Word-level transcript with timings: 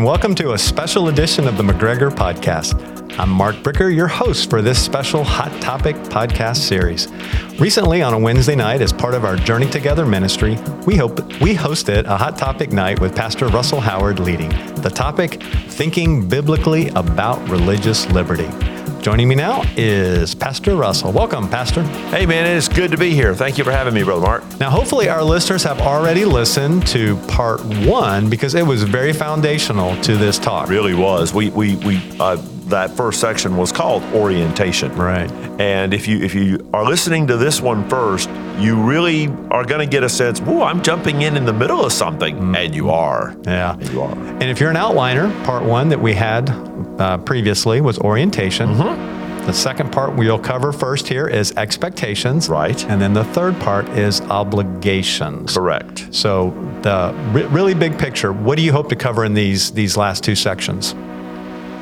and 0.00 0.06
welcome 0.06 0.34
to 0.34 0.54
a 0.54 0.58
special 0.58 1.08
edition 1.08 1.46
of 1.46 1.58
the 1.58 1.62
McGregor 1.62 2.10
Podcast. 2.10 3.18
I'm 3.18 3.28
Mark 3.28 3.56
Bricker, 3.56 3.94
your 3.94 4.08
host 4.08 4.48
for 4.48 4.62
this 4.62 4.82
special 4.82 5.22
Hot 5.22 5.52
Topic 5.60 5.94
podcast 5.94 6.56
series. 6.56 7.06
Recently, 7.60 8.00
on 8.00 8.14
a 8.14 8.18
Wednesday 8.18 8.56
night, 8.56 8.80
as 8.80 8.94
part 8.94 9.12
of 9.12 9.26
our 9.26 9.36
Journey 9.36 9.68
Together 9.68 10.06
ministry, 10.06 10.56
we 10.86 10.96
hope 10.96 11.18
we 11.42 11.54
hosted 11.54 12.06
a 12.06 12.16
Hot 12.16 12.38
Topic 12.38 12.72
night 12.72 12.98
with 12.98 13.14
Pastor 13.14 13.48
Russell 13.48 13.78
Howard 13.78 14.20
leading. 14.20 14.48
The 14.76 14.88
topic: 14.88 15.42
thinking 15.68 16.26
biblically 16.26 16.88
about 16.96 17.46
religious 17.50 18.08
liberty. 18.08 18.48
Joining 19.02 19.28
me 19.28 19.34
now 19.34 19.62
is 19.78 20.34
Pastor 20.34 20.76
Russell. 20.76 21.10
Welcome, 21.10 21.48
Pastor. 21.48 21.82
Hey, 22.10 22.26
man, 22.26 22.44
it 22.44 22.54
is 22.54 22.68
good 22.68 22.90
to 22.90 22.98
be 22.98 23.14
here. 23.14 23.34
Thank 23.34 23.56
you 23.56 23.64
for 23.64 23.72
having 23.72 23.94
me, 23.94 24.02
Brother 24.02 24.20
Mark. 24.20 24.60
Now, 24.60 24.68
hopefully, 24.68 25.08
our 25.08 25.24
listeners 25.24 25.62
have 25.62 25.80
already 25.80 26.26
listened 26.26 26.86
to 26.88 27.16
part 27.26 27.64
one 27.64 28.28
because 28.28 28.54
it 28.54 28.62
was 28.62 28.82
very 28.82 29.14
foundational 29.14 29.98
to 30.02 30.18
this 30.18 30.38
talk. 30.38 30.68
Really 30.68 30.94
was. 30.94 31.32
We 31.32 31.48
we 31.48 31.76
we 31.76 32.02
uh, 32.20 32.36
that 32.70 32.96
first 32.96 33.20
section 33.20 33.56
was 33.56 33.72
called 33.72 34.02
orientation. 34.14 34.94
Right. 34.94 35.30
And 35.60 35.92
if 35.92 36.08
you 36.08 36.20
if 36.20 36.34
you 36.34 36.68
are 36.72 36.84
listening 36.84 37.26
to 37.28 37.36
this 37.36 37.60
one 37.60 37.88
first, 37.88 38.30
you 38.58 38.80
really 38.80 39.28
are 39.50 39.64
going 39.64 39.80
to 39.80 39.86
get 39.86 40.02
a 40.02 40.08
sense. 40.08 40.40
Whoa, 40.40 40.62
I'm 40.62 40.82
jumping 40.82 41.22
in 41.22 41.36
in 41.36 41.44
the 41.44 41.52
middle 41.52 41.84
of 41.84 41.92
something, 41.92 42.36
mm. 42.36 42.56
and 42.56 42.74
you 42.74 42.90
are. 42.90 43.36
Yeah, 43.44 43.74
and 43.74 43.88
you 43.90 44.02
are. 44.02 44.12
And 44.12 44.44
if 44.44 44.60
you're 44.60 44.70
an 44.70 44.76
outliner, 44.76 45.44
part 45.44 45.64
one 45.64 45.88
that 45.90 46.00
we 46.00 46.14
had 46.14 46.50
uh, 47.00 47.18
previously 47.18 47.80
was 47.80 47.98
orientation. 47.98 48.70
Mm-hmm. 48.70 49.46
The 49.46 49.52
second 49.54 49.90
part 49.90 50.14
we'll 50.14 50.38
cover 50.38 50.70
first 50.70 51.08
here 51.08 51.26
is 51.26 51.52
expectations. 51.56 52.48
Right. 52.48 52.84
And 52.86 53.00
then 53.00 53.14
the 53.14 53.24
third 53.24 53.58
part 53.58 53.88
is 53.90 54.20
obligations. 54.22 55.54
Correct. 55.54 56.08
So 56.14 56.50
the 56.82 57.14
re- 57.32 57.46
really 57.46 57.74
big 57.74 57.98
picture, 57.98 58.32
what 58.32 58.56
do 58.56 58.62
you 58.62 58.72
hope 58.72 58.88
to 58.90 58.96
cover 58.96 59.24
in 59.24 59.34
these 59.34 59.70
these 59.72 59.96
last 59.96 60.22
two 60.22 60.34
sections? 60.34 60.94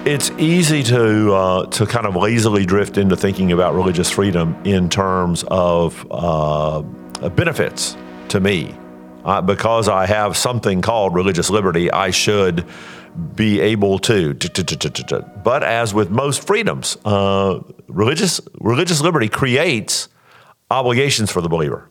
It's 0.09 0.31
easy 0.39 0.83
to 0.85 1.35
uh, 1.35 1.67
to 1.67 1.85
kind 1.85 2.07
of 2.07 2.17
lazily 2.17 2.65
drift 2.65 2.97
into 2.97 3.15
thinking 3.15 3.53
about 3.53 3.75
religious 3.75 4.11
freedom 4.11 4.57
in 4.65 4.89
terms 4.89 5.45
of 5.49 6.07
uh, 6.11 6.81
benefits 7.37 7.95
to 8.31 8.41
me. 8.41 8.75
Uh, 9.27 9.43
because 9.43 9.87
I 9.87 10.07
have 10.07 10.35
something 10.35 10.81
called 10.81 11.15
religious 11.15 11.51
liberty, 11.51 11.91
I 11.91 12.09
should 12.09 12.65
be 13.35 13.61
able 13.61 13.99
to. 13.99 14.33
But 14.33 15.63
as 15.63 15.93
with 15.93 16.09
most 16.09 16.47
freedoms, 16.47 16.97
uh, 17.05 17.61
religious 17.89 18.41
religious 18.61 19.03
liberty 19.03 19.29
creates 19.29 20.09
obligations 20.71 21.31
for 21.31 21.43
the 21.43 21.51
believer. 21.51 21.91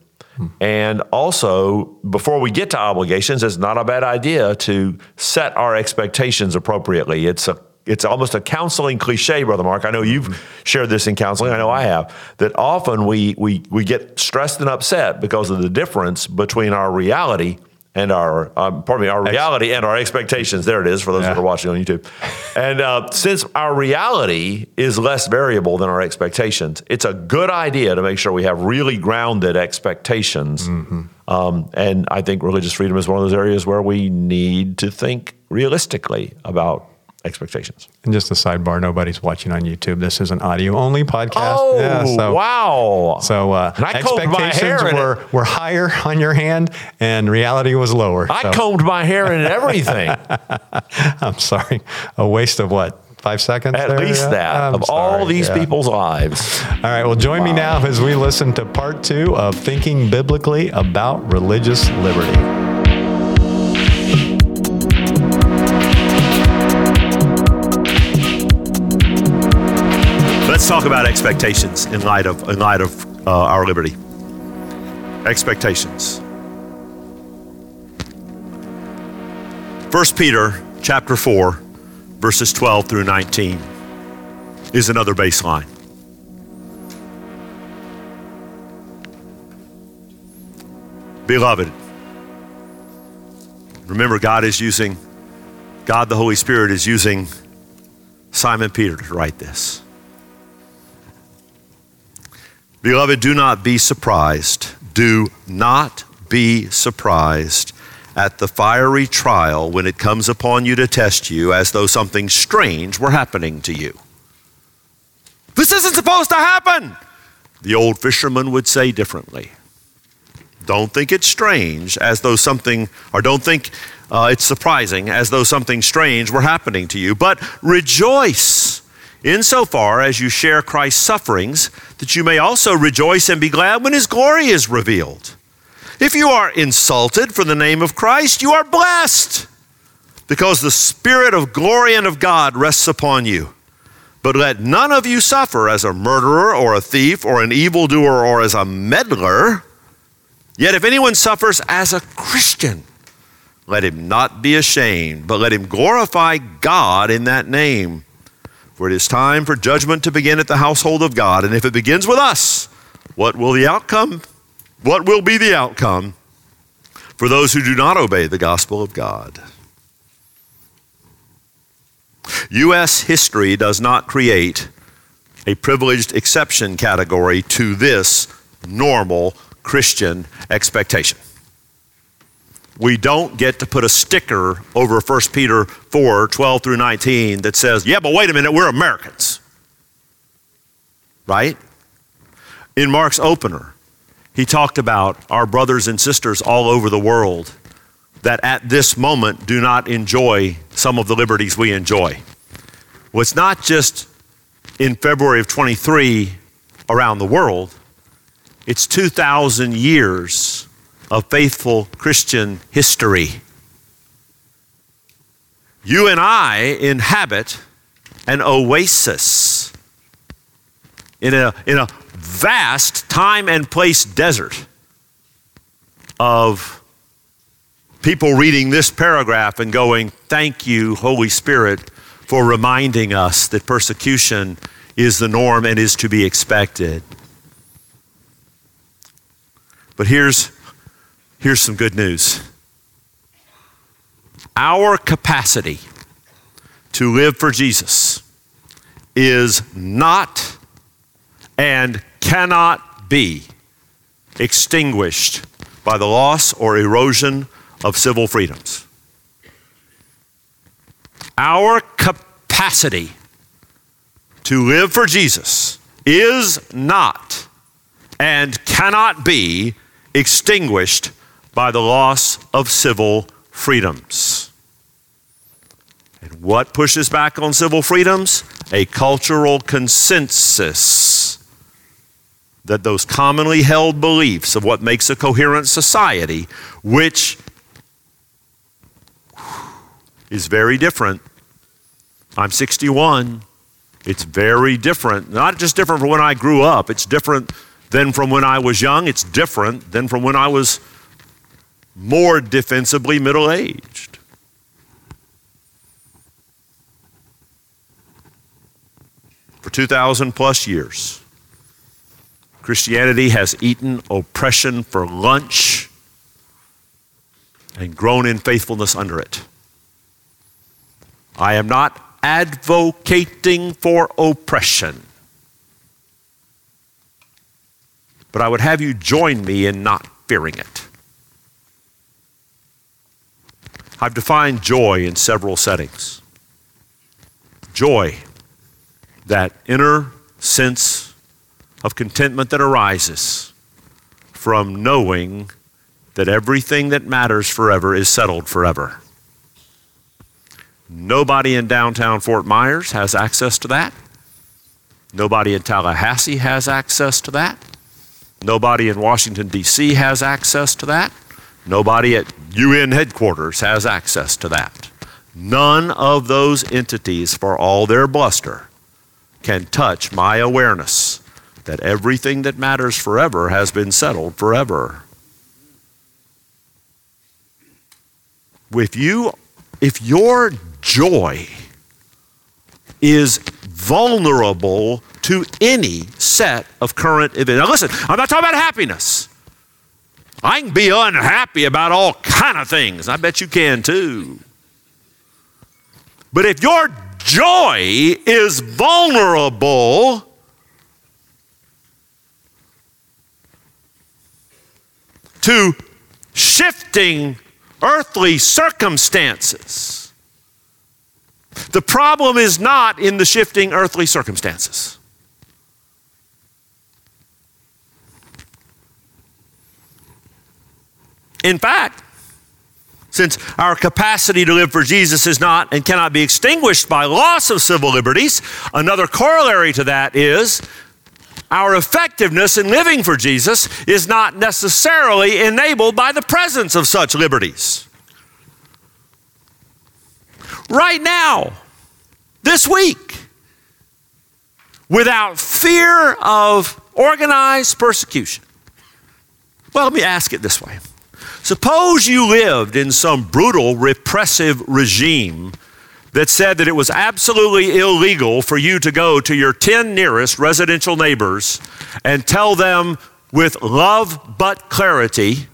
And 0.60 1.02
also, 1.12 1.86
before 2.10 2.40
we 2.40 2.50
get 2.50 2.72
to 2.72 2.80
obligations, 2.80 3.44
it's 3.44 3.58
not 3.58 3.78
a 3.78 3.84
bad 3.84 4.04
idea 4.04 4.56
to 4.56 4.98
set 5.16 5.56
our 5.56 5.76
expectations 5.76 6.56
appropriately. 6.56 7.26
It's 7.26 7.48
a 7.48 7.60
it's 7.88 8.06
almost 8.06 8.36
a 8.36 8.42
counseling 8.42 8.98
cliche, 8.98 9.44
Brother 9.44 9.64
Mark. 9.64 9.86
I 9.86 9.92
know 9.92 10.02
you've 10.02 10.26
mm-hmm. 10.26 10.64
shared 10.64 10.90
this 10.90 11.08
in 11.08 11.16
counseling. 11.16 11.54
I 11.54 11.58
know 11.58 11.70
I 11.70 11.84
have. 11.84 12.14
That 12.38 12.58
often 12.58 13.06
we 13.06 13.36
we 13.38 13.64
we 13.70 13.84
get 13.84 14.20
stressed 14.20 14.60
and 14.60 14.70
upset 14.70 15.22
because 15.22 15.50
of 15.50 15.62
the 15.62 15.70
difference 15.70 16.28
between 16.28 16.74
our 16.74 16.92
reality 16.92 17.58
and 17.98 18.12
our 18.12 18.52
um, 18.58 18.84
pardon 18.84 19.06
me 19.06 19.10
our 19.10 19.24
reality 19.24 19.74
and 19.74 19.84
our 19.84 19.98
expectations. 19.98 20.66
There 20.66 20.82
it 20.82 20.88
is 20.88 21.02
for 21.02 21.12
those 21.12 21.24
yeah. 21.24 21.30
that 21.34 21.40
are 21.40 21.44
watching 21.44 21.72
on 21.72 21.78
YouTube. 21.78 22.06
And 22.56 22.80
uh, 22.80 23.10
since 23.12 23.44
our 23.56 23.74
reality 23.74 24.68
is 24.78 25.00
less 25.00 25.28
variable 25.28 25.80
than 25.80 25.90
our 25.90 26.02
expectations, 26.02 26.84
it's 26.88 27.06
a 27.06 27.14
good 27.14 27.50
idea 27.50 27.96
to 27.96 28.04
make 28.04 28.20
sure 28.20 28.32
we 28.32 28.44
have 28.44 28.62
really 28.62 28.98
grounded 28.98 29.58
expectations. 29.58 30.68
Mm-hmm. 30.68 31.04
Um, 31.28 31.70
and 31.74 32.08
I 32.10 32.22
think 32.22 32.44
religious 32.44 32.74
freedom 32.74 32.96
is 32.98 33.08
one 33.08 33.18
of 33.18 33.24
those 33.24 33.34
areas 33.34 33.66
where 33.66 33.82
we 33.82 34.10
need 34.10 34.78
to 34.78 34.92
think 34.92 35.36
realistically 35.50 36.34
about 36.46 36.88
expectations. 37.28 37.88
And 38.04 38.14
just 38.14 38.32
a 38.32 38.34
sidebar, 38.34 38.82
nobody's 38.82 39.22
watching 39.22 39.52
on 39.52 39.62
YouTube. 39.62 40.00
This 40.00 40.20
is 40.20 40.32
an 40.32 40.42
audio 40.42 40.76
only 40.76 41.04
podcast. 41.04 41.58
Oh, 41.60 41.80
yeah, 41.80 42.06
so, 42.06 42.34
wow. 42.34 43.20
So 43.22 43.52
uh, 43.52 43.74
expectations 43.78 44.94
were, 44.94 45.24
were 45.32 45.44
higher 45.44 45.92
on 46.06 46.20
your 46.20 46.34
hand 46.34 46.72
and 47.00 47.30
reality 47.30 47.76
was 47.76 47.94
lower. 47.94 48.32
I 48.32 48.44
so. 48.44 48.52
combed 48.52 48.84
my 48.84 49.04
hair 49.04 49.32
and 49.32 49.46
everything. 49.46 50.10
I'm 51.22 51.38
sorry. 51.38 51.82
A 52.18 52.28
waste 52.28 52.60
of 52.60 52.72
what? 52.72 53.04
Five 53.18 53.42
seconds? 53.42 53.76
At 53.76 53.90
there? 53.90 54.00
least 54.00 54.30
that 54.30 54.56
I'm 54.56 54.76
of 54.76 54.86
sorry. 54.86 55.20
all 55.20 55.26
these 55.26 55.50
yeah. 55.50 55.58
people's 55.58 55.88
lives. 55.88 56.62
All 56.64 56.78
right. 56.84 57.04
Well, 57.04 57.16
join 57.16 57.40
wow. 57.40 57.46
me 57.46 57.54
now 57.54 57.86
as 57.86 58.00
we 58.00 58.16
listen 58.16 58.54
to 58.54 58.66
part 58.66 59.04
two 59.04 59.36
of 59.36 59.56
Thinking 59.56 60.10
Biblically 60.10 60.70
About 60.70 61.32
Religious 61.32 61.90
Liberty. 61.90 62.57
Talk 70.68 70.84
about 70.84 71.06
expectations 71.06 71.86
in 71.86 72.02
light 72.02 72.26
of 72.26 72.50
in 72.50 72.60
light 72.60 72.82
of 72.82 73.26
uh, 73.26 73.32
our 73.32 73.66
liberty. 73.66 73.96
Expectations. 75.26 76.20
First 79.90 80.18
Peter 80.18 80.62
chapter 80.82 81.16
4 81.16 81.54
verses 82.20 82.52
12 82.52 82.90
through 82.90 83.06
19 83.06 83.58
is 84.74 84.90
another 84.90 85.14
baseline. 85.14 85.66
Beloved, 91.28 91.72
remember 93.86 94.20
God 94.20 94.44
is 94.44 94.60
using 94.60 94.98
God 95.86 96.10
the 96.10 96.18
Holy 96.18 96.36
Spirit 96.36 96.72
is 96.72 96.86
using 96.86 97.26
Simon 98.32 98.70
Peter 98.70 98.98
to 98.98 99.14
write 99.14 99.40
this. 99.40 99.82
Beloved, 102.82 103.20
do 103.20 103.34
not 103.34 103.64
be 103.64 103.78
surprised. 103.78 104.70
Do 104.94 105.28
not 105.48 106.04
be 106.30 106.70
surprised 106.70 107.74
at 108.16 108.40
the 108.40 108.48
fiery 108.48 109.06
trial 109.06 109.70
when 109.70 109.86
it 109.86 109.98
comes 109.98 110.28
upon 110.28 110.66
you 110.66 110.76
to 110.76 110.88
test 110.88 111.30
you 111.30 111.54
as 111.54 111.72
though 111.72 111.86
something 111.86 112.30
strange 112.30 113.00
were 113.00 113.12
happening 113.12 113.62
to 113.62 113.74
you. 113.74 113.98
This 115.56 115.72
isn't 115.72 115.94
supposed 115.94 116.30
to 116.32 116.36
happen, 116.36 116.98
the 117.62 117.76
old 117.76 118.00
fisherman 118.00 118.52
would 118.52 118.68
say 118.68 118.92
differently. 118.92 119.52
Don't 120.66 120.92
think 120.94 121.12
it's 121.12 121.28
strange 121.28 121.98
as 122.00 122.22
though 122.22 122.36
something, 122.36 122.90
or 123.14 123.22
don't 123.22 123.42
think 123.42 123.70
uh, 124.12 124.30
it's 124.32 124.44
surprising 124.44 125.10
as 125.10 125.30
though 125.30 125.44
something 125.44 125.82
strange 125.82 126.30
were 126.30 126.42
happening 126.42 126.88
to 126.90 127.00
you, 127.00 127.16
but 127.16 127.40
rejoice 127.64 128.67
insofar 129.24 130.02
as 130.02 130.20
you 130.20 130.30
share 130.30 130.62
Christ's 130.62 131.02
sufferings, 131.02 131.70
that 131.98 132.16
you 132.16 132.24
may 132.24 132.38
also 132.38 132.74
rejoice 132.74 133.30
and 133.30 133.42
be 133.42 133.50
glad 133.50 133.84
when 133.84 133.94
his 133.94 134.08
glory 134.08 134.48
is 134.48 134.70
revealed. 134.70 135.36
If 136.00 136.14
you 136.14 136.30
are 136.30 136.52
insulted 136.52 137.34
for 137.34 137.44
the 137.44 137.56
name 137.56 137.82
of 137.82 137.96
Christ, 137.96 138.42
you 138.42 138.52
are 138.52 138.64
blessed, 138.64 139.48
because 140.28 140.62
the 140.62 140.72
Spirit 140.72 141.34
of 141.34 141.54
glory 141.54 141.96
and 141.96 142.06
of 142.06 142.20
God 142.20 142.56
rests 142.56 142.88
upon 142.88 143.26
you. 143.26 143.54
But 144.22 144.36
let 144.36 144.60
none 144.60 144.92
of 144.92 145.06
you 145.06 145.22
suffer 145.22 145.70
as 145.70 145.84
a 145.84 145.94
murderer 145.94 146.54
or 146.54 146.74
a 146.74 146.82
thief 146.82 147.24
or 147.24 147.42
an 147.42 147.52
evildoer 147.52 148.26
or 148.26 148.42
as 148.42 148.54
a 148.54 148.66
meddler. 148.66 149.64
Yet 150.58 150.76
if 150.76 150.84
anyone 150.84 151.16
suffers 151.16 151.62
as 151.70 151.94
a 151.94 152.02
Christian, 152.02 152.84
let 153.68 153.84
him 153.84 154.08
not 154.08 154.42
be 154.42 154.56
ashamed, 154.56 155.28
but 155.28 155.40
let 155.40 155.54
him 155.54 155.66
glorify 155.66 156.38
God 156.38 157.10
in 157.10 157.24
that 157.26 157.48
name. 157.48 158.06
For 158.78 158.88
it 158.88 158.94
is 158.94 159.08
time 159.08 159.44
for 159.44 159.56
judgment 159.56 160.04
to 160.04 160.12
begin 160.12 160.38
at 160.38 160.48
the 160.48 160.58
household 160.58 161.02
of 161.02 161.16
God. 161.16 161.44
And 161.44 161.56
if 161.56 161.66
it 161.66 161.74
begins 161.74 162.06
with 162.06 162.20
us, 162.20 162.68
what 163.16 163.36
will 163.36 163.52
the 163.54 163.66
outcome? 163.66 164.22
What 164.84 165.08
will 165.08 165.22
be 165.22 165.40
the 165.40 165.56
outcome 165.56 166.14
for 166.94 167.28
those 167.28 167.54
who 167.54 167.64
do 167.64 167.74
not 167.74 167.98
obey 167.98 168.28
the 168.28 168.38
gospel 168.38 168.84
of 168.84 168.94
God? 168.94 169.42
U.S. 172.52 173.02
history 173.02 173.58
does 173.58 173.82
not 173.82 174.06
create 174.06 174.70
a 175.48 175.56
privileged 175.56 176.14
exception 176.14 176.78
category 176.78 177.42
to 177.42 177.74
this 177.74 178.28
normal 178.68 179.34
Christian 179.64 180.28
expectation 180.52 181.18
we 182.80 182.98
don't 182.98 183.38
get 183.38 183.60
to 183.60 183.66
put 183.66 183.84
a 183.84 183.90
sticker 183.90 184.62
over 184.76 185.00
1 185.00 185.20
Peter 185.34 185.66
4 185.66 186.28
12 186.28 186.64
through 186.64 186.78
19 186.78 187.42
that 187.42 187.56
says, 187.56 187.86
yeah, 187.86 188.00
but 188.00 188.14
wait 188.14 188.30
a 188.30 188.34
minute, 188.34 188.52
we're 188.52 188.70
Americans. 188.70 189.40
Right? 191.26 191.58
In 192.76 192.92
Mark's 192.92 193.20
opener, 193.20 193.74
he 194.34 194.46
talked 194.46 194.78
about 194.78 195.18
our 195.32 195.46
brothers 195.46 195.88
and 195.88 196.00
sisters 196.00 196.42
all 196.42 196.70
over 196.70 196.90
the 196.90 197.00
world 197.00 197.54
that 198.22 198.40
at 198.44 198.70
this 198.70 198.98
moment 198.98 199.46
do 199.46 199.60
not 199.60 199.88
enjoy 199.88 200.58
some 200.72 201.00
of 201.00 201.08
the 201.08 201.16
liberties 201.16 201.58
we 201.58 201.72
enjoy. 201.72 202.20
Well, 203.12 203.22
it's 203.22 203.36
not 203.36 203.64
just 203.64 204.08
in 204.80 204.96
February 204.96 205.40
of 205.40 205.48
23 205.48 206.34
around 206.90 207.18
the 207.18 207.26
world, 207.26 207.74
it's 208.68 208.86
2,000 208.86 209.76
years 209.76 210.67
of 211.10 211.26
faithful 211.30 211.88
Christian 211.98 212.60
history. 212.72 213.42
You 215.84 216.08
and 216.08 216.20
I 216.20 216.78
inhabit 216.80 217.62
an 218.28 218.42
oasis 218.42 219.72
in 221.22 221.34
a, 221.34 221.54
in 221.66 221.78
a 221.78 221.88
vast 222.14 223.10
time 223.10 223.48
and 223.48 223.70
place 223.70 224.04
desert 224.04 224.68
of 226.20 226.84
people 228.02 228.34
reading 228.34 228.70
this 228.70 228.92
paragraph 228.92 229.60
and 229.60 229.72
going, 229.72 230.10
Thank 230.10 230.68
you, 230.68 230.96
Holy 230.96 231.30
Spirit, 231.30 231.90
for 231.90 232.46
reminding 232.46 233.14
us 233.14 233.48
that 233.48 233.66
persecution 233.66 234.58
is 234.98 235.20
the 235.20 235.28
norm 235.28 235.66
and 235.66 235.80
is 235.80 235.96
to 235.96 236.10
be 236.10 236.26
expected. 236.26 237.02
But 239.96 240.08
here's, 240.08 240.52
here's 241.40 241.62
some 241.62 241.76
good 241.76 241.96
news 241.96 242.42
our 244.56 244.98
capacity 244.98 245.80
to 246.92 247.14
live 247.14 247.38
for 247.38 247.52
Jesus 247.52 248.24
is 249.16 249.62
not 249.76 250.58
and 251.58 252.04
cannot 252.20 253.10
be 253.10 253.44
extinguished 254.40 255.46
by 255.84 255.98
the 255.98 256.06
loss 256.06 256.54
or 256.54 256.78
erosion 256.78 257.48
of 257.84 257.96
civil 257.98 258.28
freedoms. 258.28 258.86
Our 261.38 261.82
capacity 261.82 263.12
to 264.46 264.66
live 264.66 264.92
for 264.92 265.06
Jesus 265.06 265.78
is 266.06 266.74
not 266.74 267.48
and 268.20 268.64
cannot 268.66 269.24
be 269.24 269.76
extinguished 270.14 271.12
by 271.58 271.72
the 271.72 271.82
loss 271.82 272.38
of 272.54 272.70
civil 272.70 273.24
freedoms. 273.50 274.52
And 276.22 276.40
what 276.40 276.72
pushes 276.72 277.10
back 277.10 277.40
on 277.40 277.52
civil 277.52 277.82
freedoms? 277.82 278.44
A 278.72 278.86
cultural 278.86 279.60
consensus 279.60 281.44
that 282.64 282.84
those 282.84 283.06
commonly 283.06 283.64
held 283.64 284.00
beliefs 284.00 284.56
of 284.56 284.64
what 284.64 284.84
makes 284.84 285.10
a 285.10 285.16
coherent 285.16 285.68
society, 285.68 286.48
which 286.84 287.40
is 290.30 290.46
very 290.46 290.78
different. 290.78 291.24
I'm 292.38 292.52
61. 292.52 293.42
It's 294.06 294.26
very 294.26 294.78
different. 294.78 295.34
Not 295.34 295.58
just 295.58 295.76
different 295.76 296.02
from 296.02 296.10
when 296.10 296.22
I 296.22 296.36
grew 296.36 296.62
up, 296.62 296.92
it's 296.92 297.08
different 297.08 297.52
than 297.90 298.12
from 298.12 298.30
when 298.30 298.44
I 298.44 298.60
was 298.60 298.80
young, 298.80 299.08
it's 299.08 299.24
different 299.24 299.92
than 299.92 300.08
from 300.08 300.22
when 300.22 300.36
I 300.36 300.50
was 300.50 300.80
more 301.98 302.40
defensively 302.40 303.20
middle 303.20 303.52
aged. 303.52 304.20
For 309.62 309.72
2,000 309.72 310.34
plus 310.34 310.68
years, 310.68 311.22
Christianity 312.62 313.30
has 313.30 313.56
eaten 313.62 314.02
oppression 314.10 314.84
for 314.84 315.08
lunch 315.08 315.90
and 317.78 317.96
grown 317.96 318.26
in 318.26 318.38
faithfulness 318.38 318.96
under 318.96 319.20
it. 319.20 319.44
I 321.38 321.56
am 321.56 321.68
not 321.68 322.02
advocating 322.24 323.74
for 323.74 324.10
oppression. 324.18 325.04
But 328.32 328.42
I 328.42 328.48
would 328.48 328.62
have 328.62 328.82
you 328.82 328.94
join 328.94 329.46
me 329.46 329.66
in 329.66 329.84
not 329.84 330.08
fearing 330.28 330.56
it. 330.56 330.87
I've 334.00 334.14
defined 334.14 334.62
joy 334.62 335.06
in 335.06 335.16
several 335.16 335.56
settings. 335.56 336.22
Joy, 337.74 338.18
that 339.26 339.54
inner 339.66 340.12
sense 340.40 341.14
of 341.84 341.96
contentment 341.96 342.50
that 342.52 342.62
arises 342.62 343.54
from 344.32 344.84
knowing 344.84 345.50
that 346.14 346.28
everything 346.28 346.90
that 346.90 347.06
matters 347.06 347.50
forever 347.50 347.96
is 347.96 348.10
settled 348.10 348.48
forever. 348.48 349.02
Nobody 350.90 351.56
in 351.56 351.68
downtown 351.68 352.20
Fort 352.20 352.46
Myers 352.46 352.92
has 352.92 353.14
access 353.14 353.58
to 353.60 353.68
that. 353.68 353.94
Nobody 355.14 355.54
in 355.54 355.62
Tallahassee 355.62 356.38
has 356.38 356.68
access 356.68 357.20
to 357.22 357.32
that. 357.32 357.58
Nobody 358.44 358.90
in 358.90 359.00
Washington, 359.00 359.48
D.C. 359.48 359.96
has 359.96 360.22
access 360.22 360.76
to 360.76 360.86
that. 360.86 361.12
Nobody 361.68 362.16
at 362.16 362.32
UN 362.52 362.92
headquarters 362.92 363.60
has 363.60 363.86
access 363.86 364.38
to 364.38 364.50
that. 364.50 364.90
None 365.36 365.92
of 365.92 366.28
those 366.28 366.70
entities, 366.72 367.36
for 367.36 367.58
all 367.58 367.86
their 367.86 368.08
bluster, 368.08 368.70
can 369.44 369.66
touch 369.66 370.12
my 370.12 370.38
awareness 370.38 371.22
that 371.66 371.80
everything 371.82 372.42
that 372.42 372.58
matters 372.58 372.98
forever 372.98 373.50
has 373.50 373.72
been 373.72 373.92
settled 373.92 374.36
forever. 374.36 375.04
If 378.74 378.96
you 378.96 379.34
if 379.80 380.02
your 380.02 380.54
joy 380.82 381.48
is 383.02 383.38
vulnerable 383.62 385.04
to 385.22 385.46
any 385.62 386.08
set 386.18 386.66
of 386.82 386.96
current 386.96 387.38
events. 387.38 387.60
Now 387.60 387.70
listen, 387.70 387.90
I'm 388.10 388.18
not 388.18 388.30
talking 388.30 388.50
about 388.50 388.56
happiness. 388.56 389.27
I 390.44 390.62
can 390.62 390.74
be 390.74 390.90
unhappy 390.90 391.66
about 391.66 391.92
all 391.92 392.14
kind 392.14 392.58
of 392.58 392.70
things. 392.70 393.10
I 393.10 393.18
bet 393.18 393.42
you 393.42 393.48
can 393.48 393.82
too. 393.82 394.40
But 396.32 396.46
if 396.46 396.62
your 396.62 396.90
joy 397.18 397.80
is 398.26 398.60
vulnerable 398.60 400.24
to 405.42 405.74
shifting 406.34 407.38
earthly 407.82 408.38
circumstances, 408.38 410.14
the 411.72 411.82
problem 411.82 412.38
is 412.38 412.60
not 412.60 413.00
in 413.00 413.18
the 413.18 413.26
shifting 413.26 413.74
earthly 413.74 414.06
circumstances. 414.06 414.97
In 421.48 421.58
fact, 421.60 422.04
since 423.10 423.38
our 423.58 423.74
capacity 423.74 424.44
to 424.44 424.54
live 424.54 424.74
for 424.74 424.84
Jesus 424.84 425.26
is 425.26 425.40
not 425.40 425.74
and 425.74 425.86
cannot 425.86 426.12
be 426.12 426.22
extinguished 426.22 426.90
by 426.90 427.06
loss 427.06 427.50
of 427.50 427.62
civil 427.62 427.90
liberties, 427.90 428.42
another 428.74 429.08
corollary 429.08 429.72
to 429.72 429.86
that 429.86 430.14
is 430.14 430.62
our 431.50 431.74
effectiveness 431.78 432.58
in 432.58 432.70
living 432.70 433.02
for 433.02 433.16
Jesus 433.16 433.70
is 433.88 434.10
not 434.10 434.36
necessarily 434.36 435.42
enabled 435.42 435.96
by 435.96 436.12
the 436.12 436.22
presence 436.22 436.76
of 436.76 436.86
such 436.86 437.16
liberties. 437.16 437.88
Right 440.70 441.02
now, 441.02 441.54
this 442.44 442.68
week, 442.68 443.20
without 444.90 445.40
fear 445.40 446.14
of 446.22 446.82
organized 446.94 447.80
persecution. 447.80 448.44
Well, 449.74 449.86
let 449.86 449.94
me 449.94 450.04
ask 450.04 450.34
it 450.34 450.42
this 450.42 450.62
way 450.62 450.80
Suppose 451.48 452.06
you 452.06 452.28
lived 452.28 452.76
in 452.76 452.92
some 452.92 453.24
brutal, 453.24 453.78
repressive 453.78 454.62
regime 454.68 455.54
that 456.12 456.28
said 456.28 456.58
that 456.58 456.68
it 456.68 456.76
was 456.76 456.90
absolutely 456.90 457.80
illegal 457.80 458.42
for 458.42 458.58
you 458.58 458.80
to 458.80 458.92
go 458.92 459.22
to 459.22 459.34
your 459.34 459.54
10 459.54 459.96
nearest 459.96 460.40
residential 460.40 460.98
neighbors 460.98 461.62
and 462.04 462.28
tell 462.28 462.56
them 462.56 462.98
with 463.32 463.62
love 463.62 464.36
but 464.38 464.68
clarity 464.68 465.48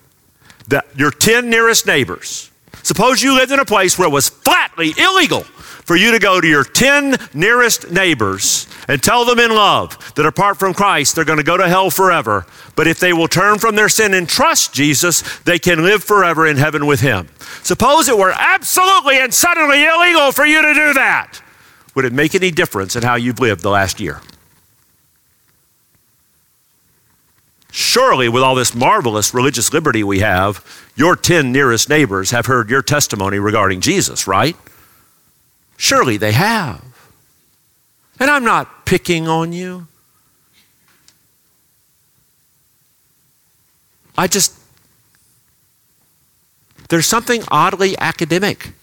that 0.67 0.87
your 0.95 1.11
10 1.11 1.47
nearest 1.47 1.85
neighbors, 1.85 2.49
suppose 2.81 3.21
you 3.21 3.35
lived 3.35 3.51
in 3.51 3.59
a 3.59 3.65
place 3.65 3.95
where 3.95 4.07
it 4.07 4.11
was 4.11 4.29
flatly 4.29 4.95
illegal 4.97 5.45
for 5.85 5.95
you 5.95 6.11
to 6.11 6.19
go 6.19 6.39
to 6.39 6.47
your 6.47 6.63
10 6.63 7.17
nearest 7.33 7.91
neighbors 7.91 8.67
and 8.87 9.01
tell 9.01 9.25
them 9.25 9.39
in 9.39 9.51
love 9.51 10.13
that 10.15 10.25
apart 10.25 10.57
from 10.57 10.73
Christ, 10.73 11.15
they're 11.15 11.25
going 11.25 11.37
to 11.37 11.43
go 11.43 11.57
to 11.57 11.67
hell 11.67 11.89
forever. 11.89 12.45
But 12.75 12.87
if 12.87 12.99
they 12.99 13.13
will 13.13 13.27
turn 13.27 13.59
from 13.59 13.75
their 13.75 13.89
sin 13.89 14.13
and 14.13 14.27
trust 14.27 14.73
Jesus, 14.73 15.21
they 15.39 15.59
can 15.59 15.83
live 15.83 16.03
forever 16.03 16.47
in 16.47 16.57
heaven 16.57 16.85
with 16.85 17.01
Him. 17.01 17.27
Suppose 17.63 18.07
it 18.07 18.17
were 18.17 18.33
absolutely 18.35 19.19
and 19.19 19.33
suddenly 19.33 19.85
illegal 19.85 20.31
for 20.31 20.45
you 20.45 20.61
to 20.61 20.73
do 20.73 20.93
that. 20.93 21.41
Would 21.95 22.05
it 22.05 22.13
make 22.13 22.33
any 22.33 22.51
difference 22.51 22.95
in 22.95 23.03
how 23.03 23.15
you've 23.15 23.39
lived 23.39 23.61
the 23.61 23.69
last 23.69 23.99
year? 23.99 24.21
Surely, 27.71 28.29
with 28.29 28.43
all 28.43 28.53
this 28.53 28.75
marvelous 28.75 29.33
religious 29.33 29.73
liberty 29.73 30.03
we 30.03 30.19
have, 30.19 30.63
your 30.95 31.15
10 31.15 31.51
nearest 31.51 31.89
neighbors 31.89 32.29
have 32.29 32.45
heard 32.45 32.69
your 32.69 32.83
testimony 32.83 33.39
regarding 33.39 33.81
Jesus, 33.81 34.27
right? 34.27 34.55
Surely 35.77 36.17
they 36.17 36.31
have. 36.31 36.83
And 38.19 38.29
I'm 38.29 38.43
not 38.43 38.85
picking 38.85 39.27
on 39.27 39.53
you. 39.53 39.87
I 44.17 44.27
just, 44.27 44.53
there's 46.89 47.07
something 47.07 47.43
oddly 47.49 47.97
academic 47.97 48.73